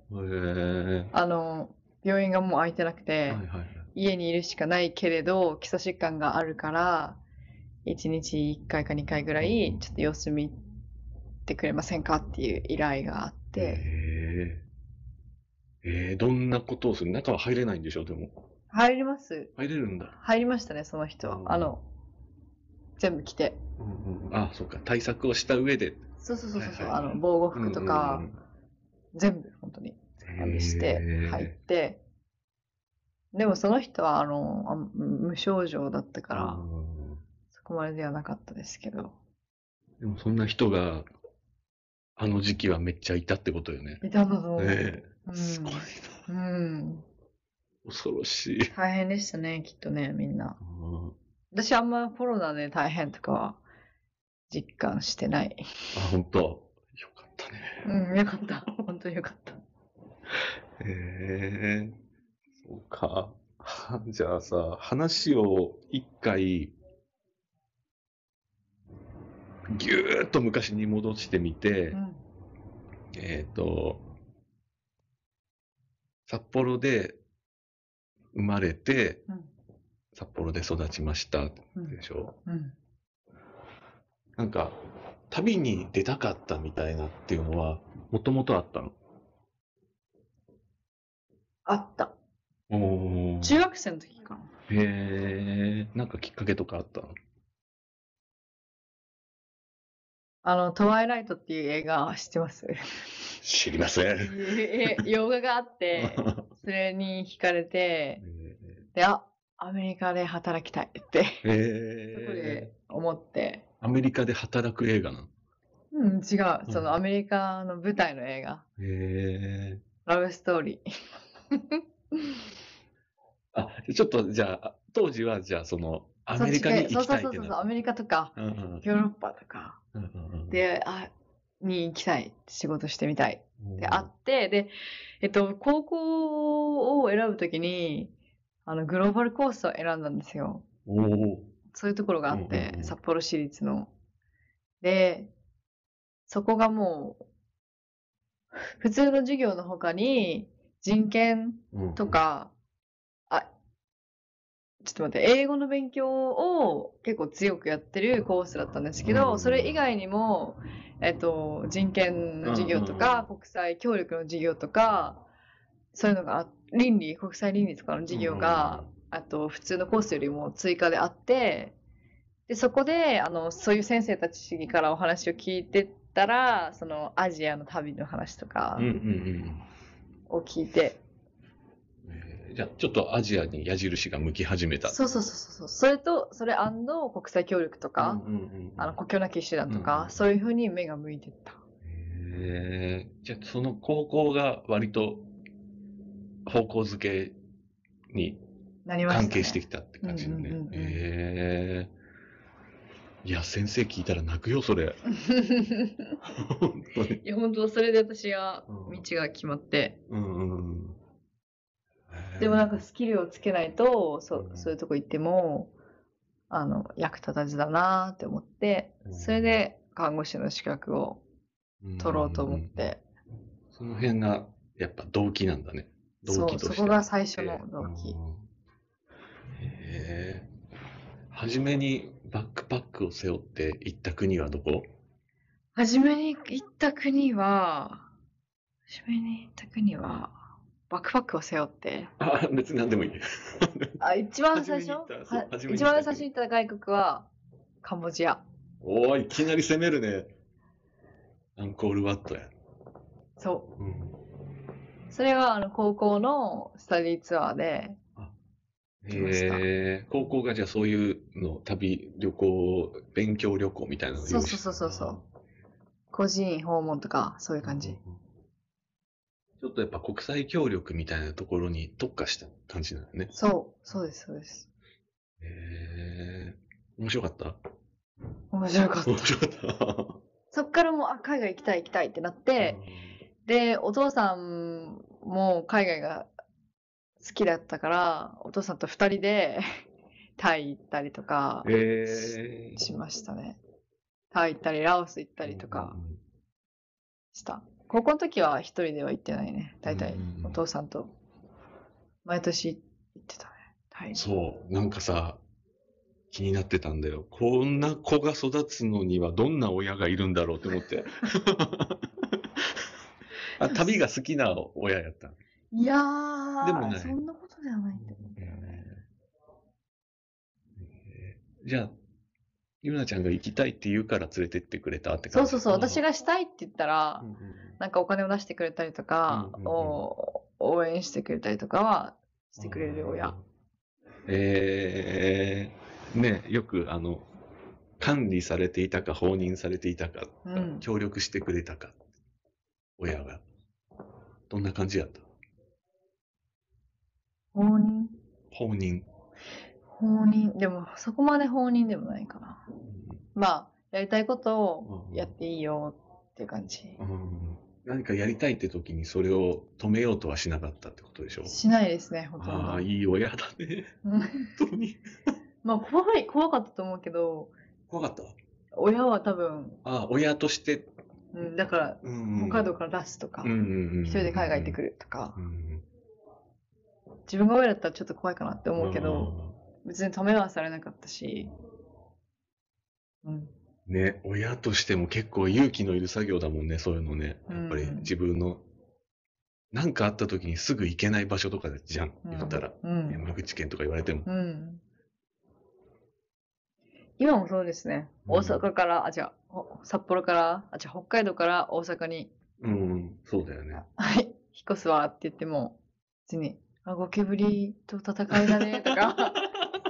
[1.04, 1.08] え。
[1.12, 1.68] あの、
[2.04, 3.68] 病院がもう空いてなくて、はいはいはい。
[3.96, 7.16] 家にいるしかないけれど、基礎疾患があるから、
[7.86, 10.50] 1日1回か2回ぐらい、ちょっと様子見
[11.46, 14.62] てくれませんかっていう依頼があって、へえ。
[15.84, 17.10] えー、どんなことをする？
[17.12, 18.04] 中は入れないんでしょ？
[18.04, 18.28] でも。
[18.68, 20.12] 入ります入れるんだ。
[20.20, 21.36] 入りましたね、その人は。
[21.36, 21.80] うんあの、
[22.98, 23.56] 全部着て。
[23.78, 24.78] うんうん、あ、そうか。
[24.84, 25.94] 対策をした上で。
[26.18, 28.38] そうそうそうそう、はいはいはいあの、防護服とか、うん
[29.14, 29.94] 全部、本当に。
[30.38, 32.02] うんうん、して入って、
[33.32, 36.86] でもその人はあのあ無症状だったから、うん
[37.50, 39.12] そこまでではなかったですけど。
[39.98, 41.02] でもそんな人が、
[42.14, 43.98] あの時期はめっちゃいたってことよね。
[44.04, 44.64] いたんだと思う。
[44.64, 45.04] ねえ。
[45.26, 45.72] うんすごい
[46.28, 46.50] な。
[46.50, 47.04] うん。
[47.86, 48.72] 恐ろしい。
[48.76, 50.56] 大変でしたね、きっとね、みんな。
[50.60, 51.12] うん
[51.52, 53.56] 私あんまコロナで大変とかは
[54.52, 55.56] 実感してない。
[55.96, 56.38] あ、本当？
[56.38, 57.60] よかったね。
[58.10, 58.60] うん、よかった。
[58.82, 59.52] 本当によかった。
[59.52, 59.58] へ
[60.84, 61.90] え。
[62.66, 63.32] そうか。
[63.58, 66.70] は じゃあさ、話を一回、
[69.78, 72.16] ぎゅーっと昔に戻してみて、うん。
[73.16, 74.00] えっ、と、
[76.28, 77.16] 札幌で
[78.34, 79.44] 生まれて、うん。
[80.14, 82.34] 札幌で育ちましたうんでしょ？
[82.46, 82.72] うん。
[84.36, 84.70] なんか、
[85.30, 87.78] 旅に出たかったみたいなっていうのは、
[88.10, 88.92] もともとあったの？
[91.64, 92.12] あった。
[92.68, 93.40] おー。
[93.40, 94.40] 中学生の時かな。
[94.70, 97.08] へえ、なんかきっかけとかあったの？
[100.42, 102.66] あの、トワイライトっていう映画知ってます？
[103.42, 104.18] 知りません。
[104.58, 106.14] え洋画があって、
[106.62, 108.20] それに惹かれて、
[108.94, 109.24] で、あ、
[109.56, 115.28] アメリカで働きたいって、へそこえで思って、アメリカで働く映画なの？
[115.92, 116.22] うん、違う。
[116.68, 118.82] そうんのアメリカの舞台の映画、へ
[119.74, 119.78] え。
[120.06, 121.82] ラブストーリー。
[123.54, 131.08] あ、ちょっとじゃあ、当時はじゃあその、アメリカに行きたいそうそうそうそう、なアメリカとか、うんうんヨーロッパとかうんうんうんで、あ、
[131.60, 132.32] に行きたい。
[132.48, 133.40] 仕事してみたい。
[133.64, 134.68] うんで、あって、で、
[135.20, 138.10] えっと、高校を選ぶときに、
[138.64, 140.62] あの、グローバルコースを選んだんですよ。
[140.86, 141.55] おお。
[141.76, 142.84] そういうところがあっうんうんてう、ん。
[142.84, 143.86] 札幌市立の。
[144.80, 145.28] で、
[146.26, 147.26] そこがもう、
[148.78, 150.48] 普通の授業の他に、
[150.80, 152.50] 人権うんと、か、
[153.28, 153.40] あ、
[154.84, 160.56] ちょっと待って、英語の勉強を結構強くやってるコースだったんですけど、うんそれ以外にも、
[161.02, 165.16] えっと、人権の授業とか、国際協力の授業とか、
[165.92, 168.84] そういうのがあ、倫理、国際倫理とかの授業が、
[169.16, 171.72] あと普通のコースよりも追加であって、
[172.48, 179.62] で、そこで、あの、そういう先生たちからお話を聞いてたら、そのアジアの旅の話とかうんうんうん
[180.28, 180.98] を聞いて、
[182.10, 184.88] えーじゃあ、ちょっとアジアに矢印が向き始めた。
[184.88, 185.68] そうそうそうそう。
[185.68, 191.52] それと、それ国際協力とか、うんうんうんあの国境なき医師団とか、うんそういうふうに目が向いてった。
[191.52, 191.54] へ
[193.04, 195.16] えじゃあ、その高校が割と
[196.46, 197.32] 方向づけ
[198.14, 198.38] に
[198.86, 199.28] なりました、ね。
[199.28, 200.50] 関係してきたって感じのね。
[200.72, 201.96] へえ
[203.24, 204.94] いや、先生聞いたら泣くよ、それ。
[206.60, 207.16] 本当に。
[207.16, 209.98] いや、本当それで私が、うん道が決まって。
[210.08, 210.96] うんうんうん。
[212.12, 215.68] へーでもなんかスキルをつけないと、そそういうとこ行っても、
[216.48, 221.20] あの、役立たずだなって思ってう、んそれで看護師の資格を
[221.98, 222.60] 取ろうと思っ。
[222.60, 223.00] て、
[223.72, 224.46] その辺が
[224.76, 225.88] やっぱ動機なんだね。
[226.24, 226.76] そう、動機として。
[226.76, 228.14] そこが最初の動機。
[229.60, 229.70] うんへ
[230.42, 230.48] え。
[231.30, 234.82] 初めにバックパックを背負って行った国はどこ？
[235.74, 238.00] 初めに行った国は、
[238.86, 240.30] 初めに行った国は、
[240.88, 243.12] バックパックを背負って、あ、別に何でもいい。
[243.98, 245.02] あ、一番最初？
[245.70, 247.26] 一番最初に行った外国は、
[247.82, 248.40] カンボジア。
[248.80, 250.26] おー、いきなり攻めるね。
[251.58, 252.48] アンコールワットや。
[253.36, 253.82] そう。
[253.82, 253.94] うん。
[255.10, 257.90] それは、あの、高校のスタディツアーで、
[259.08, 260.06] へえ。
[260.10, 265.22] 高校がじゃあそういうの、旅、旅行、勉強旅行みたいなのを用意してそうそうそうそう
[266.10, 267.96] 個人訪問とか、そういう感じ。。
[269.60, 273.28] ちょっとやっぱ国際協力みたいなところに特化した感じなのね。
[273.30, 274.68] そう、そうです、そうです。
[275.42, 276.54] へえ。
[276.98, 277.54] 面白かった？
[278.50, 279.18] 面白かった面。
[279.18, 280.06] 白かった。
[280.50, 282.76] そっからもう、あ、海外行きたい行きたいってなって、
[283.46, 286.26] で、お父さんも海外が
[287.26, 289.58] 好きだったから、お父さんと二人で
[290.36, 292.78] タイ行ったりとかうん、へえ。
[292.78, 293.58] しましたね。
[294.30, 295.96] タイ行ったり、ラオス行ったりとか
[297.32, 297.62] した。
[297.88, 299.76] 高校の時は一人では行ってないね。
[299.80, 301.08] 大体お父さんと
[302.24, 302.82] 毎年
[303.14, 303.56] 行ってたね。
[304.14, 305.38] そう、なんかさ、
[306.30, 307.26] 気になってたんだよ。
[307.30, 311.04] こんな子が育つのにはどんな親がいるんだろうって思って。
[313.58, 315.32] あ旅が好きな親やった。
[315.78, 317.00] いやー、でもない。
[317.00, 319.04] そんなことではないんだよね。
[321.66, 321.90] じゃあ、
[322.82, 325.50] ゆなちゃんが行きたいって言うから連れてってくれたって感じ？
[325.50, 327.36] そうそうそう、私がしたいって言ったらう、んうん
[327.78, 329.68] なんかお金を出してくれたりとか、うんうんうん。
[329.68, 332.14] お応援してくれたりとかは
[332.52, 333.34] してくれる親。。
[334.28, 337.20] えー、ね、よくあの、
[338.00, 340.80] 管理されていたか放任されていたか、うん。
[340.80, 341.92] 協力してくれたか、
[342.98, 343.40] 親が。
[344.48, 345.20] どんな感じやった？
[347.56, 348.08] 放任？
[348.52, 349.02] 放任。
[349.86, 350.58] 放任？
[350.58, 352.58] でも、そこまで放任でもないかな。
[353.34, 355.94] まあ、やりたいことをやっていいよ
[356.32, 356.96] っていう感じ。
[357.00, 361.44] うん何かやりたいって時にそれを止めようとはしなかったってことでしょ？
[361.46, 362.52] しないですね、ほとんど。
[362.52, 363.84] ああ、いい親だね。
[364.04, 364.96] うん本当に？
[365.62, 367.48] まあ、怖い、怖かったと思うけど、
[367.88, 368.24] 怖かった？
[368.76, 370.84] 親は多分、ああ、親として？
[371.32, 375.80] うん、だから、うん北海道から出すとか、うんうんうん一人で海外行ってくるとかう、ん
[377.26, 381.48] 自分が親だったらちょっと怖いかなって思うけど、別に止めはされなかったし、
[383.24, 383.48] うん。
[383.88, 387.36] ね、親としても結構勇気のいる作業だもんね、そういうのね。
[387.48, 388.58] やっぱりうん自分の、
[389.72, 392.72] なんかあった時にすぐ行けない場所とかじゃん、うん言ったら。
[392.82, 393.10] うん。
[393.10, 394.22] 山口県とか言われても。
[394.26, 394.80] うん。
[397.18, 398.08] 今もそうですね。
[398.26, 403.82] うん大阪から、あ、違う、ほ札幌から、あ、違う、北海道から大阪に、うん、そうだよね。
[403.96, 404.34] はい、引っ
[404.72, 405.78] 越すわって言っても、
[406.26, 409.16] 別に、あ、ゴキブリと戦いだね、とか、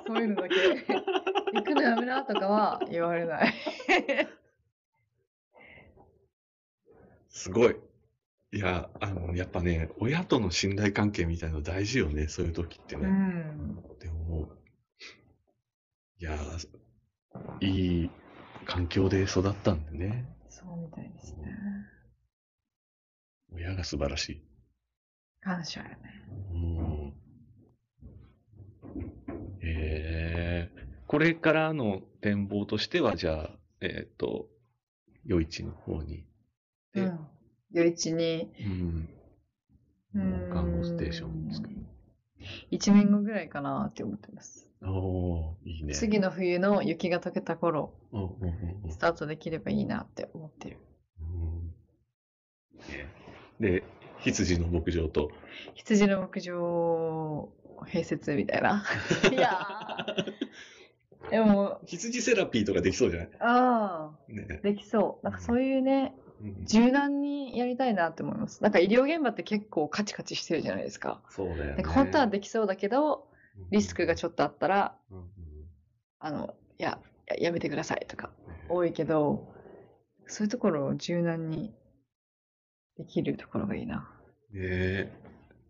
[0.06, 0.54] そういうのだけ、
[1.52, 3.52] 行くのやめな、とかは言われない。
[7.28, 7.76] すごい。
[8.52, 13.08] いや、あの、やっぱね、親との信頼関係みたいなの大事よね、そういう時ってうね。
[13.08, 13.76] ん。
[14.00, 14.48] でも、
[16.18, 16.38] いや、
[17.60, 17.66] い
[18.04, 18.10] い
[18.64, 20.24] 環境で育ったんでね。
[20.48, 21.54] そうみたいですね。
[23.52, 24.42] 親が素晴らしい。
[25.42, 25.96] 感謝やね。
[26.52, 27.12] うん。
[29.62, 33.50] えー、これからの展望としては、じゃあ、
[33.80, 34.48] えっ、と、
[35.28, 36.24] 余市の方に。
[36.92, 37.18] でうん。
[37.74, 39.08] 余市に、うん。
[40.14, 41.68] うん看護ステーションですか
[42.70, 44.66] 1年後ぐらいかなって思ってます。
[44.82, 45.94] おー、いいね。
[45.94, 50.78] 次の冬の雪が溶けた頃、うんうんうんうんスタートできればいいなって思ってる。
[51.20, 51.74] うん
[52.88, 53.10] ね
[53.60, 53.84] で、
[54.20, 55.30] 羊の牧場と、
[55.74, 57.48] 羊の牧場
[57.86, 58.84] 併設みたいな。
[59.32, 60.32] いやー
[61.30, 63.28] でも、羊セラピーとかできそうじゃない？
[63.40, 64.60] ああ、ね。
[64.62, 65.24] できそう。
[65.24, 66.26] なんかそういうね、うん
[66.66, 68.62] 柔軟にやりたいなって思います。
[68.62, 71.22] なんか医療現場って結構カチカチしてるじゃないですか。
[71.30, 71.66] そうだよね。
[71.76, 73.26] なんか本当はできそうだけど、
[73.70, 75.26] リスクがちょっとあったら、うんうん
[76.18, 78.30] あの、いや、ややめてくださいとか
[78.68, 79.48] 多いけど、
[80.26, 81.74] そういうところを柔軟に
[82.98, 84.08] できるところがいいな。
[84.52, 85.12] ねえ、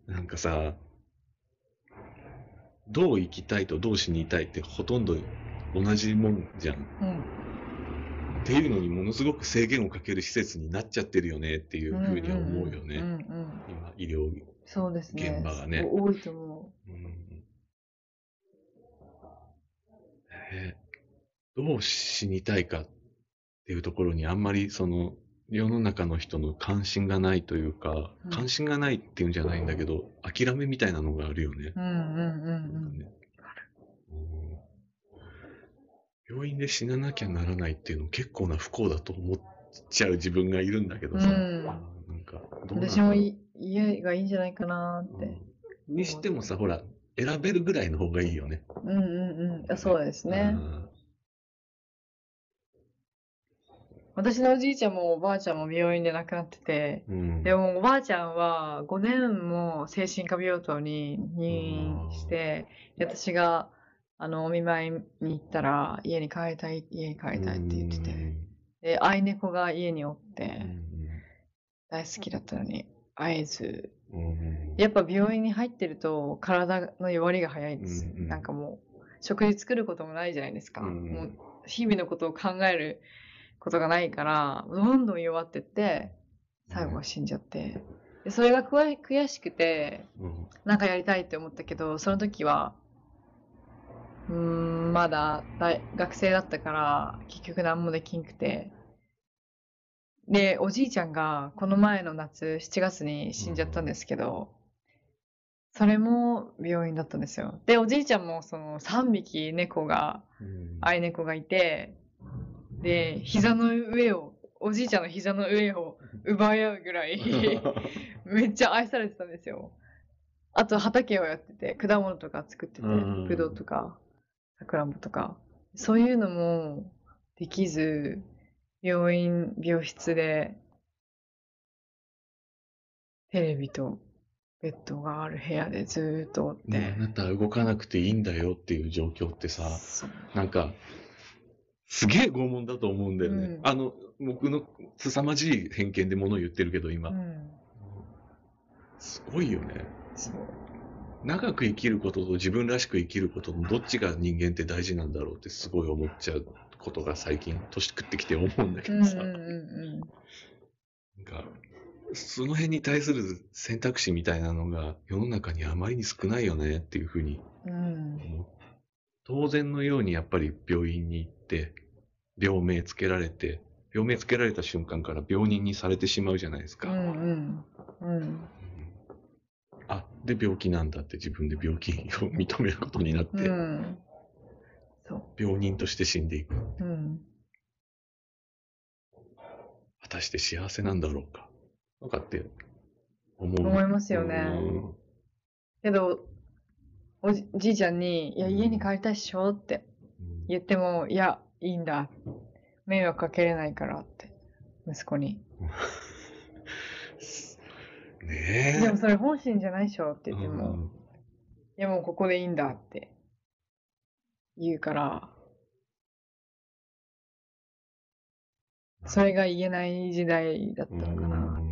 [0.07, 0.75] なんかさ、
[2.89, 5.15] どう生きたいとどう死にたいってほとんど
[5.73, 6.87] 同じもんじゃん。
[7.01, 7.19] うん。
[7.19, 12.95] っていうのにものすごく制限をかける施設になっちゃってるよねっていうふうには思うよね。
[12.95, 13.63] うんうん。
[13.67, 14.29] 今、医療。
[14.65, 15.35] そうですね。
[15.37, 17.43] 現場がね多いと思うんね
[20.53, 20.75] え
[21.55, 22.87] どう死にたいかっ
[23.65, 25.13] ていうところにあんまりその
[25.49, 31.71] 世の中の人の関心がないというか、うん関心がないっていうんじゃないんだけど、諦めみたいなのがあるよね。
[31.75, 31.79] う。
[31.79, 33.05] うんうんうんね
[34.11, 34.27] うん
[36.29, 39.39] 病院で死ななきゃならないっていうの結構な不幸だと思っ
[39.89, 41.75] ちゃう自分がいるんだけどさ、うんなん
[42.25, 45.25] かどう私もい家がいいんじゃないかなって。
[45.25, 45.47] うん
[45.87, 46.81] にしてもさ、ほら、
[47.17, 48.61] 選べるぐらいの方がいいよね。
[48.83, 49.71] うんうんうん。
[49.71, 50.55] あそうですね。
[54.17, 57.43] 私のおじいちゃんもおばあちゃんも病院で亡くなってて、うん。
[57.43, 62.65] でもおばあちゃんは5年も精神科病棟に入院して、
[62.97, 63.69] で私が
[64.17, 68.33] あのお見舞いに行ったら家に帰りたい、家に帰りたいって言ってて、
[68.81, 70.65] で、愛猫が家におって
[71.91, 74.29] 大好きだったのに会えず、うん。
[74.29, 78.05] うんやっぱ病院に入ってると体の弱りが早いんです。
[78.15, 80.81] なんかもう食事作ることもないじゃないですか。
[80.81, 81.13] うんうん。
[81.13, 81.31] もう
[81.65, 83.01] 日々のことを考える
[83.67, 86.09] ことがないから、どんどん弱ってって、
[86.69, 87.81] 最後は死んじゃって。
[88.23, 92.73] でそれが悔悔しくて、うんなんかやりたいって思ったけど、その時は、
[94.29, 98.69] うーん、まだ大学生だったから、結局何もできんくて。
[100.27, 104.49] で、おじいちゃんがこの前の夏、7月に死んじゃったんですけど、
[105.71, 107.61] それも病院だったんですよ。
[107.65, 111.97] で、おじいちゃんもその3匹猫が、うん愛猫がいて、
[112.87, 117.19] で、膝の上を、おじいちゃんの膝の上を奪い合うぐらい、
[118.23, 119.73] めっちゃ愛されてたんですよ。
[120.53, 123.27] あと畑をやってて、果物とか作ってて、うん。
[123.27, 123.99] ぶどうとか、
[124.57, 125.37] さくらんぼとか、
[125.75, 126.89] そういうのも
[127.35, 128.23] できず、
[128.81, 130.55] 病院、病室で、
[133.31, 133.99] テレビと
[134.61, 139.63] ベッドがある部屋でずーっとおっねてあ、なたは動かなくていいんだよっていう状況ってさ、
[140.33, 140.71] なんか、
[141.87, 143.45] すげえ拷問だと思うんだよね。
[143.45, 144.63] うんあの、僕の
[144.97, 147.09] 凄まじい偏見で物を言ってるけど、今。
[147.09, 147.51] うん、
[148.99, 149.85] すごいよね。
[150.15, 150.35] そう。
[151.23, 156.45] 長く生きることと自分らしく生きることのどっちが人間って大事なんだろうってすごい思っちゃう
[156.79, 159.37] ことが最近年食ってきて思うんだけどさ、うんうんう
[159.97, 159.99] ん
[161.17, 161.43] なんか
[162.13, 167.41] その辺に対する選択肢みたいなのが世の中にあまりに少ないよねっていうふうに。
[167.65, 168.56] 思う
[169.27, 171.73] 当然のようにやっぱり病院に行って
[172.39, 173.61] 病名つけられて
[173.93, 176.89] 病名つけられた瞬間から病人にされてしまうじゃないですか。
[176.89, 177.65] うんうん。
[178.01, 178.09] うん。
[178.09, 178.39] うん
[179.89, 181.95] あ、で病気なんだって自分で病気を
[182.29, 183.97] 認めることになって、うん。
[185.07, 186.55] そ病人として死んでいく。
[186.55, 186.59] う。
[186.81, 187.21] うん。
[190.01, 191.47] 果たして幸せなんだろうか。
[192.01, 192.45] とかって
[193.37, 193.67] 思う。
[193.67, 194.95] 思いますよねうん
[195.83, 196.25] けど、
[197.21, 199.83] おじじいちゃんに、いや、家に帰りたいっしょって
[200.19, 202.09] うん言っても、いや、いいんだ。
[202.85, 204.31] 迷惑かけれないからって、
[204.87, 205.41] 息子に。
[208.23, 208.81] ねえ。
[208.81, 210.91] でもそれ本心じゃないっしょって言っても、うん
[211.77, 213.11] いや、もうここでいいんだって
[214.57, 215.29] 言うから、
[219.05, 221.37] それが言えない時代だったのかな。
[221.37, 221.67] うん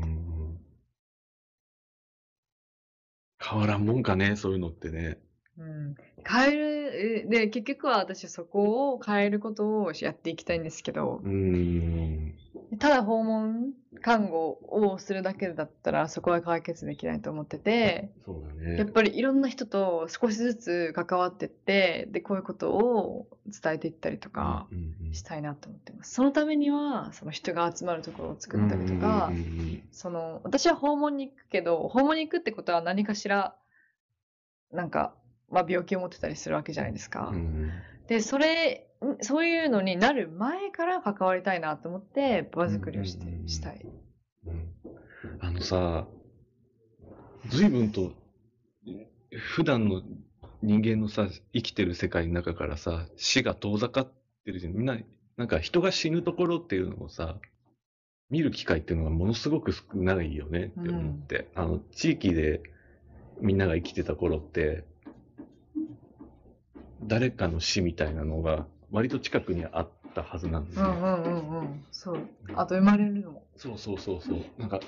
[3.48, 5.20] 変わらんもんかね、そういうのってね。
[5.58, 5.96] うん。
[6.28, 12.34] 変える、えで、結局は私そこを変えることをやっていきたいんですけど、うん。
[12.80, 18.78] ただ訪問看護をするだけだったらそこは解決できないと思ってて、そうだね。
[18.78, 24.68] やっぱりいろんな人と少しずつ関わってって、で、こういうことを伝えていったりとか
[25.12, 26.14] したいなと思ってます。
[26.14, 29.32] そのためには、その人が集まるところを作ったりとか
[29.92, 33.56] その、私は訪問に行くけど、訪問に行くってことは何かしら
[34.72, 35.16] なんか、
[35.52, 37.30] まあ病気を持ってたりするわけじゃないですか。
[37.34, 37.72] うん。
[38.08, 43.86] で、それ、んそういうのになる前から関わりたいなと思って、場作りをしてうんうんうんしたい。
[44.48, 44.76] うん
[45.40, 46.08] あのさ、
[47.50, 48.14] 随分と、
[49.38, 50.02] 普段の
[50.62, 54.12] 人間のさ、生きてる世界の中からさ、死が遠ざかっ
[54.46, 54.74] てるじゃん。
[54.74, 54.98] みんな、
[55.38, 57.38] なんか人が死ぬところっていうのをさ、
[58.30, 61.50] 見る機会っていうのがものすごく少ないよねって思って。
[61.56, 62.62] あの、地域で
[63.42, 64.84] みんなが生きてた頃って、
[67.08, 70.86] 誰かの死みたいなのが割と近くにあったはずなんですよ。
[70.86, 71.86] うんうんうんうん。
[71.92, 72.20] そう。
[72.56, 73.44] あと生まれるのも。
[73.58, 74.40] そうそうそうそう。
[74.58, 74.80] なんか、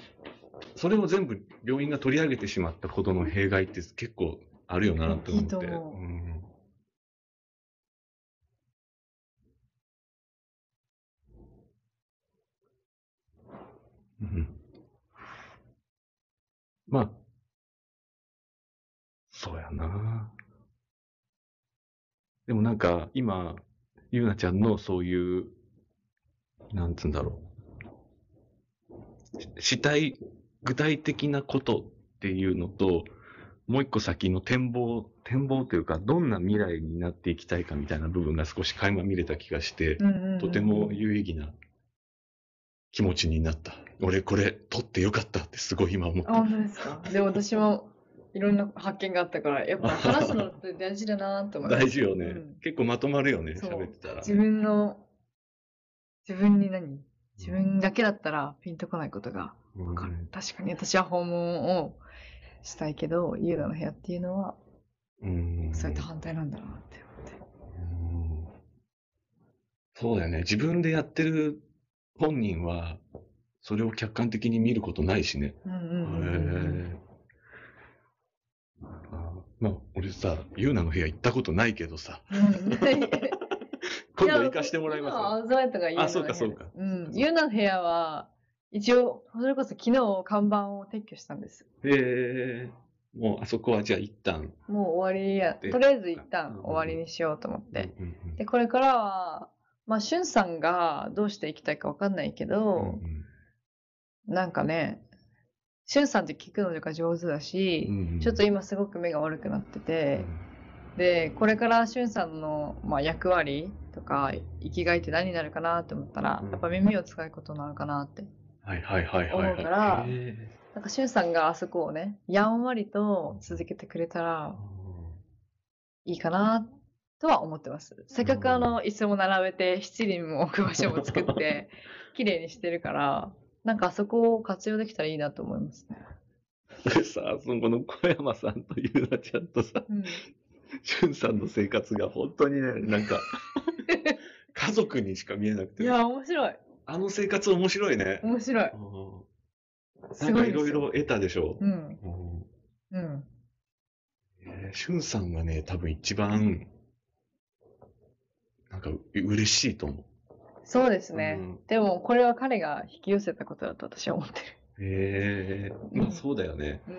[0.76, 5.56] それを全部病院が取り上げてしまったことの弊害って結構あるよなと思って。
[5.56, 6.44] うん
[14.22, 14.48] うん
[16.88, 17.10] まあ、
[19.32, 20.32] そうやな。
[22.48, 23.56] でもなんか今、
[24.12, 25.46] ゆうなちゃんのそういう、
[26.74, 27.40] なんつうんだろ
[28.90, 29.42] う。
[29.62, 30.18] ししたい
[30.64, 31.84] 具体的なことっ
[32.20, 33.04] ていうのと、
[33.68, 39.98] もう一個先の展望、展望というか、どんな未来になっていきたいかみたいな部分が少し垣間見れた気がして、
[40.40, 41.52] とても有意義な
[42.94, 43.76] 気持ちになった。
[44.00, 46.34] 俺これ撮ってよかったってすごい今思っあ、た。
[46.36, 47.02] 本当ですか？
[47.12, 47.90] でも私も
[48.34, 51.86] いろんな発見があったから、やっぱ話すのって大事だなと思います。
[51.86, 54.16] 大事よね、うん結構まとまるよね、喋ってたら。
[54.16, 54.98] 自分の、
[56.28, 57.00] 自分に何？
[57.38, 60.28] 自分だけだったらピンとこないことがうんわかる。
[60.32, 61.98] 確かに私は訪問を
[62.64, 64.56] したいけど、ユーナの部屋っていうのは、
[65.22, 67.38] うんそれと反対なんだなって思って。
[67.78, 67.82] う
[68.44, 68.48] ん
[69.96, 70.40] そうだよね。
[70.40, 71.60] 自分でやってる
[72.20, 72.98] 本人は、
[73.62, 75.56] それを客観的に見ることないしね。
[75.66, 77.07] うんうんへうんうんえ。
[79.62, 82.72] あまあ、俺さ、ユーナの部屋行ったことないけどさ、うん。
[84.18, 87.12] 今度行かしてもらい今まアウトライトがユーナのあそうかそうかうん。
[87.14, 88.30] ユーナの部屋は、
[88.72, 91.66] 一応、それこそ昨日看板を撤去したんです。
[91.82, 91.90] す。
[91.90, 91.92] へ
[92.66, 92.72] え。
[93.18, 94.54] もう、あそこはじゃあ一旦。
[94.68, 97.90] もう終わりや、でとりあえず一うん旦終わりにしようと思って。
[98.00, 99.50] うんうんで、これからは、
[99.88, 103.00] まあ、しゅんさんがどうしていきたいかわかんないけうんど、
[104.28, 105.02] なんかね、
[105.88, 110.26] しゅんさんって聞くのが上手だし、うんちょっと今すごく目が悪くなってて、
[110.98, 118.26] で、これからしゅんさんの、まあ、役割とか生きがいって何になるかなって思ったら、うんやっぱ耳を使うことなのかなって。
[118.64, 119.52] はいはいはいはいはい。
[119.54, 124.56] 思うからへなんかしゅんさんがあそこをね、やんわりと続けてくれたら
[126.04, 126.68] いいかな
[127.22, 128.04] とは思ってます。
[128.08, 131.70] せっかくあの椅子も並べて七輪も置く場所も作って
[132.18, 133.32] 綺麗にしてるから、
[133.68, 135.98] なんかあそこを活用できたらいいなと思いますね。
[136.86, 140.06] で さ、そのこの小山さんとゆうなちゃんとさ、うん、
[140.84, 143.20] しゅんさんの生活が本当にね、なんか、
[144.54, 146.56] 家族にしか見えなくて、いや、面白い。
[146.86, 148.22] あの生活面白いね。
[148.24, 148.72] 面白い。
[148.74, 149.24] う
[150.14, 151.58] んすなんかいろいろ得たでしょ。
[151.60, 152.00] うん。
[152.02, 152.46] うん
[152.92, 153.24] うん。
[154.46, 156.68] えーしゅんさんがね、多分一番、
[158.70, 160.06] なんかう嬉しいと思
[160.68, 161.18] そうですう。
[161.18, 161.38] ね。
[161.40, 164.42] うんでも、これは彼が引き寄せたことだと私は思って
[164.80, 166.82] へえまあそうだよね。
[166.88, 166.94] る。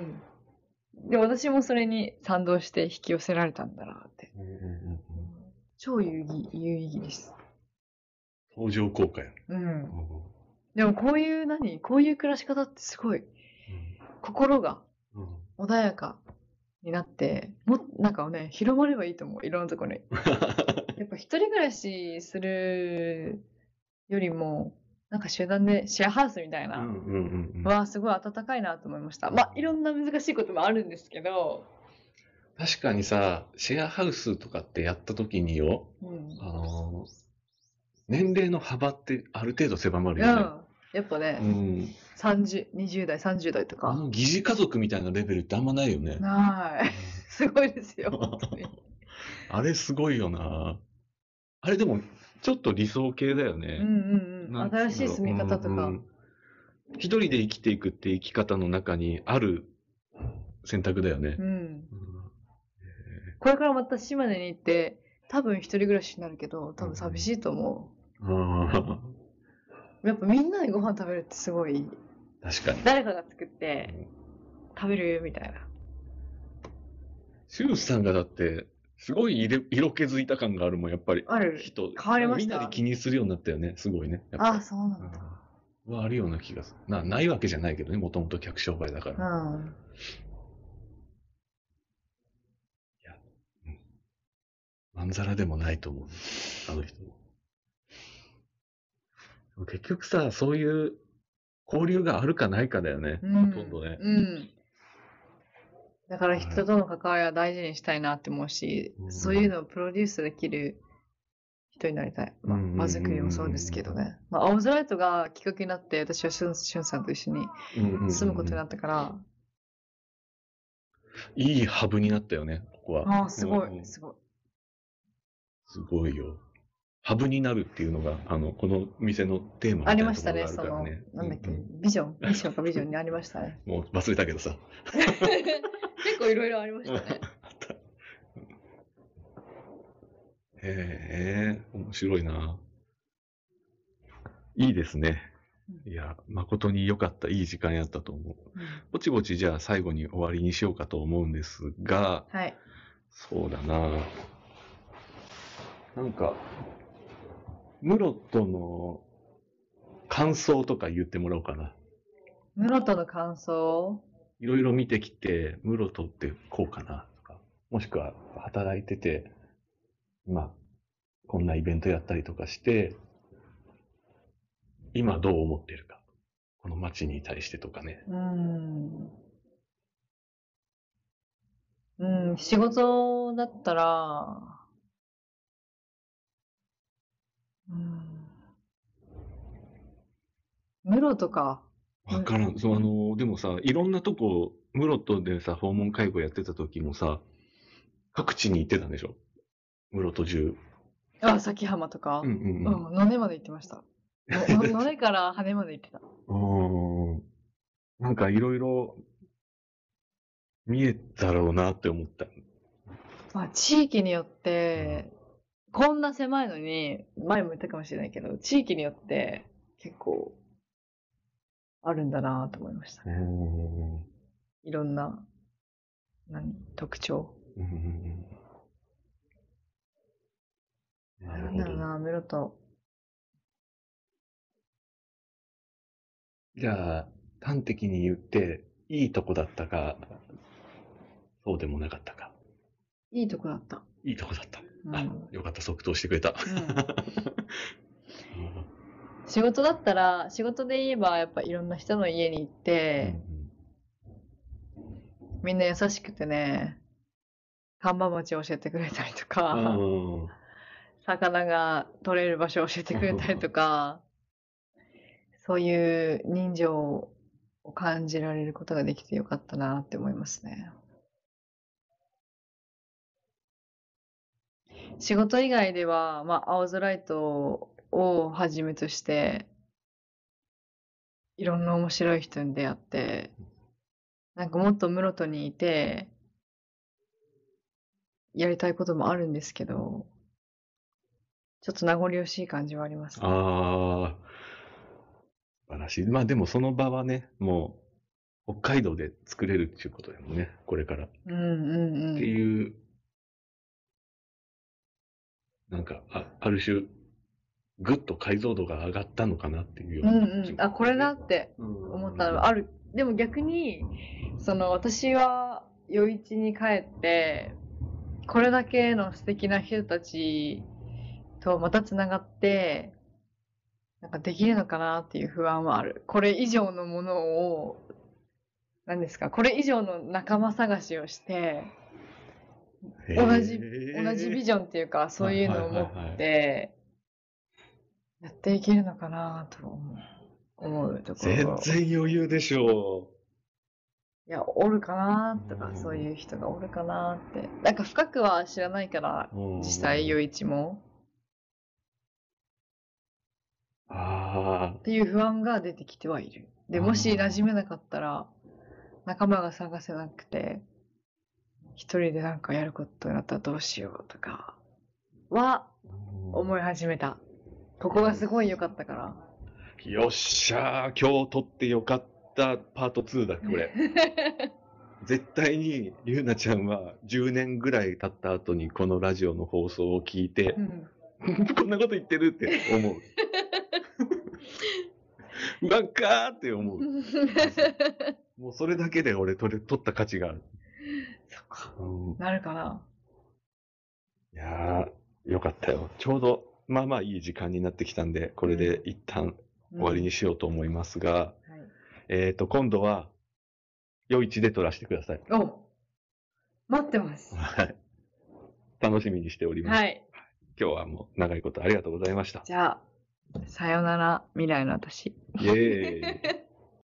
[1.04, 1.10] うん。
[1.10, 4.32] で、私もそれに賛同して引き寄せられたんだなって。
[5.76, 7.34] 超有意義、有意義です。
[8.54, 9.26] 相乗効果や。
[9.48, 9.68] うんう。
[9.68, 10.22] ん
[10.74, 11.78] でも、こういう何？
[11.80, 13.22] こういう暮らし方ってすごい、
[14.22, 14.78] 心が
[15.14, 16.16] うん穏やか
[16.82, 19.46] になって、もっなんかね、広まればいいと思う。
[19.46, 20.00] いろんなところに。
[20.96, 23.40] やっぱ一人暮らしする
[24.08, 24.72] よりも、
[25.10, 29.30] なんか集団でシェアハウスみたいな、うんうんうんうんはすごい温かいなと思いました。
[29.30, 31.64] まあ、いろんな難しいこともあるんですけど、
[32.58, 36.38] 確かにさ、シェアハウスとかってやった時によ、うん。
[36.40, 37.28] あのー
[38.08, 40.42] 年齢の幅ってある程度狭まるうん、よね。
[40.94, 41.94] やっぱね、うん。
[42.16, 43.90] 30、20代、30代とか。
[43.90, 46.16] あの疑似家族みたいなレベルってあんまないよね。
[46.16, 46.90] ない。
[47.28, 48.40] すごいですよ。
[49.50, 50.78] あれすごいよな。
[51.60, 52.00] あれでも、
[52.42, 53.78] ちょっと理想系だよね。
[53.80, 53.90] うんう
[54.50, 54.70] んうん。
[54.70, 55.68] 新しい住み方とか。
[55.68, 56.04] うんうん
[56.96, 59.66] 一人で生きていくって生き方の中にある
[60.64, 61.42] 選択だよねう。
[61.42, 61.44] ん。
[61.44, 61.84] うん
[63.40, 67.88] これからまた島根に行って、多分一人暮らしになるけど、多分寂しいと思
[68.20, 68.84] あ
[70.02, 70.06] う。
[70.06, 71.86] やっぱみんなでご飯食べるってすごい、ー
[72.42, 72.82] 確かに。
[72.84, 74.08] 誰かが作って
[74.76, 75.60] 食べるみたいな。
[77.46, 78.66] シュウさんがだって、
[78.98, 81.24] すごい色色気づいた感があるもん、やっぱり。
[81.26, 81.58] ある。
[81.58, 81.92] 人。
[81.98, 84.22] 変わりましたみんなで気にするようになったよね、すごいね。
[84.36, 85.18] ああ、そうなんだ。
[85.22, 85.38] うん
[85.88, 86.94] はあるような気がする。
[86.94, 89.42] な、ないわけじゃないけどね、もともと客商売だから。
[89.42, 89.74] うん。
[94.94, 96.08] まんざらでもないと思う。
[96.68, 96.96] あの人。
[99.66, 100.92] 結局さ、そういう
[101.66, 103.20] 交流があるかないかだよね。
[103.22, 103.96] うんほとんどね。
[104.00, 104.50] うん。
[106.08, 110.80] だから人との関わりは大事にしたいなって思うし、うんそういうのをプロデュースできる
[111.70, 112.32] 人になりたい。
[112.42, 114.18] まあ、場作りもそうですけどね。
[114.30, 117.46] まあ、青空イトがきっかけになって、私はしゅんしゅんさんと一緒に
[118.10, 119.14] 住むことになったから、
[121.36, 123.20] いいハブになったよね、ここは。
[123.22, 124.14] ああ、すごい、すごい。
[125.66, 126.36] すごいよ。
[127.02, 133.58] ハブになるっていうのが、あの、この店のテーマみたあいなりましたね、ところがあるそのからね。、なんだっけうう、ビジョン、ミッションかビジョンにありましたね。
[133.66, 134.56] もう忘れたけどさ。
[134.92, 137.20] 結構いろいろありましたね。
[137.42, 137.74] あった。
[137.74, 137.78] へ
[140.62, 142.58] え、面白いな。
[144.56, 145.22] いいですね。
[145.86, 148.36] いや、誠に良かった、いい時間やったと思う。
[148.90, 152.56] ぼちぼちじゃあ最後に終わりにしようかと思うんですが、はい。
[153.10, 153.90] そうだな。
[155.96, 156.34] なんか、
[157.80, 159.00] ムロットの
[160.08, 161.72] 感想とか言ってもらおうかな。
[162.56, 164.02] ムロとの感想？
[164.40, 167.38] いろいろ見てきて、ムロトってこうかなとか、
[167.70, 169.30] もしくは働いてて、
[170.26, 170.50] まあ、
[171.26, 172.94] こんなイベントやったりとかして、
[174.94, 176.00] 今どう思ってるか。
[176.60, 178.02] この街に対してとかね。
[178.08, 179.10] うーん。
[182.00, 184.57] うん、仕事だったら、
[187.70, 188.00] うん。
[190.84, 191.62] ムロとか、
[192.06, 192.58] わからん。
[192.58, 197.20] そう、あの、でもさ、いろんなとこ、ムロトでさ、訪問介護やってた時もさ、
[198.12, 199.14] 各地に行ってたんでしょ？
[199.90, 200.56] ムロト中。
[201.20, 202.86] あ、崎浜とか、うんうんうん。
[202.86, 203.82] うん、野根まで行ってました。
[204.28, 206.00] 野 根から羽まで行ってた。
[206.28, 206.38] う
[207.16, 207.22] ん。
[207.98, 208.96] なんかいろいろ
[210.66, 212.26] 見えたろうなって思った。
[213.34, 215.10] まあ、地域によって、
[215.78, 219.46] こんな狭いのに、前も言ったかもしれないけど、地域によって
[219.78, 220.32] 結構
[221.84, 223.02] あるんだなと思いました。
[224.64, 225.24] いろんな、
[226.30, 227.32] 何、特徴。
[227.56, 228.24] うん
[231.20, 231.62] なるなんほど。
[231.62, 232.58] だろうな、メロと。
[236.56, 237.08] じゃあ、
[237.40, 239.96] 端的に言って、いいとこだったか、
[241.44, 242.32] そうでもなかったか。
[243.12, 243.80] いいとこだった。
[244.02, 244.67] いいとこだった。
[244.84, 244.96] うん。
[244.96, 245.02] あ、
[245.32, 246.30] よかった、即答してくれた。
[246.30, 246.36] うん。
[249.26, 253.14] 仕事だったら、仕事で言えば、やっぱいろんな人の家に行って、
[255.42, 256.78] みんな優しくてね、
[257.80, 260.28] 看板町教えてくれたりとうか、んうん。
[261.04, 264.00] 魚が取れる場所を教えてくれたりとか、
[265.46, 267.08] そういう人情
[267.64, 270.70] を感じられることができてよかったなって思いますね。
[275.00, 279.46] 仕事以外では、まあ、青空イトをはじめとして、
[281.36, 283.30] いろんな面白い人に出会って、
[284.34, 286.08] なんかもっと室戸にいて、
[288.34, 290.06] やりたいこともあるんですけど、
[291.60, 293.26] ちょっと名残惜しい感じはありますね。
[293.26, 294.28] ああ、
[295.66, 296.06] 素晴らしい。
[296.06, 297.76] まあでもその場はね、も
[298.46, 301.04] う北海道で作れるっていうことだもんね、これから。
[301.04, 302.18] っうんうんてうん。
[302.18, 302.74] いう、
[305.70, 306.82] なんか、あある種、
[307.80, 310.60] ぐっと解像度が上がったのかなっていうよううな気もんうん。
[310.60, 312.68] あ、これだってうん思ったのはある。
[312.94, 313.84] でも逆に、
[314.38, 315.62] その私は
[315.94, 317.52] 余市に帰って、
[318.26, 320.62] これだけの素敵な人たち
[321.40, 322.92] とまたつながって、
[324.00, 326.02] なんかできるのかなっていう不安はある。
[326.06, 327.76] これ以上のものを、
[328.86, 331.64] 何ですか、これ以上の仲間探しをして、へ
[333.08, 336.74] 同じー同じビジョンっていうか、そういうのを持って、
[338.20, 340.18] やっていけるのかなと思う
[340.58, 341.58] 思うところ。
[341.60, 343.08] 全然余裕でしょ
[344.28, 347.48] いや、おるかなとか、うんそういう人がおるかなって。
[347.62, 350.82] なんか深くは知らないから、実際、余一も。
[353.88, 356.48] あっていう不安が出てきてはいる。
[356.68, 358.26] で、もし馴染めなかったら、
[359.06, 360.60] 仲間が探せなくて、
[361.78, 364.56] 一人でなんかやることになったらどうしようとか、
[365.30, 365.66] はあ。
[366.32, 367.18] 思い始めた。
[367.78, 369.14] ここがすごい良かったか
[369.84, 369.88] ら。
[369.88, 372.04] よっしゃー、今日撮ってよかっ
[372.34, 373.72] たパート2だ、これ。
[375.06, 382.96] 絶対に、ゆうなちゃんは10年ぐらい経った後にこのラジオの放送を聞いてう、んこんなこと言ってるって思う。
[385.62, 386.80] うわっかーって思う。
[388.36, 390.42] もうそれだけで俺撮れ撮った価値がある。
[391.28, 391.74] そっか。
[391.78, 392.82] うんなるかな。
[394.34, 395.90] いやー、よかったよ。
[395.98, 399.34] ちょうど、まあまあいい時間になってきたんで、これで一旦
[399.72, 401.34] 終わりにしようと思いますが、はい。
[402.08, 403.08] えっ、と、今度は、
[404.08, 405.20] 夜市で撮らせてください。
[405.30, 405.58] お
[406.68, 407.34] 待ってます。
[407.36, 407.76] はい。
[408.80, 409.78] 楽しみにしております。
[409.78, 410.02] はい。
[410.58, 412.42] 今日はもう長いことありがとうございました。
[412.44, 412.78] じゃ
[413.34, 415.14] あ、さよなら、未来の私。
[415.40, 416.37] イエーイ。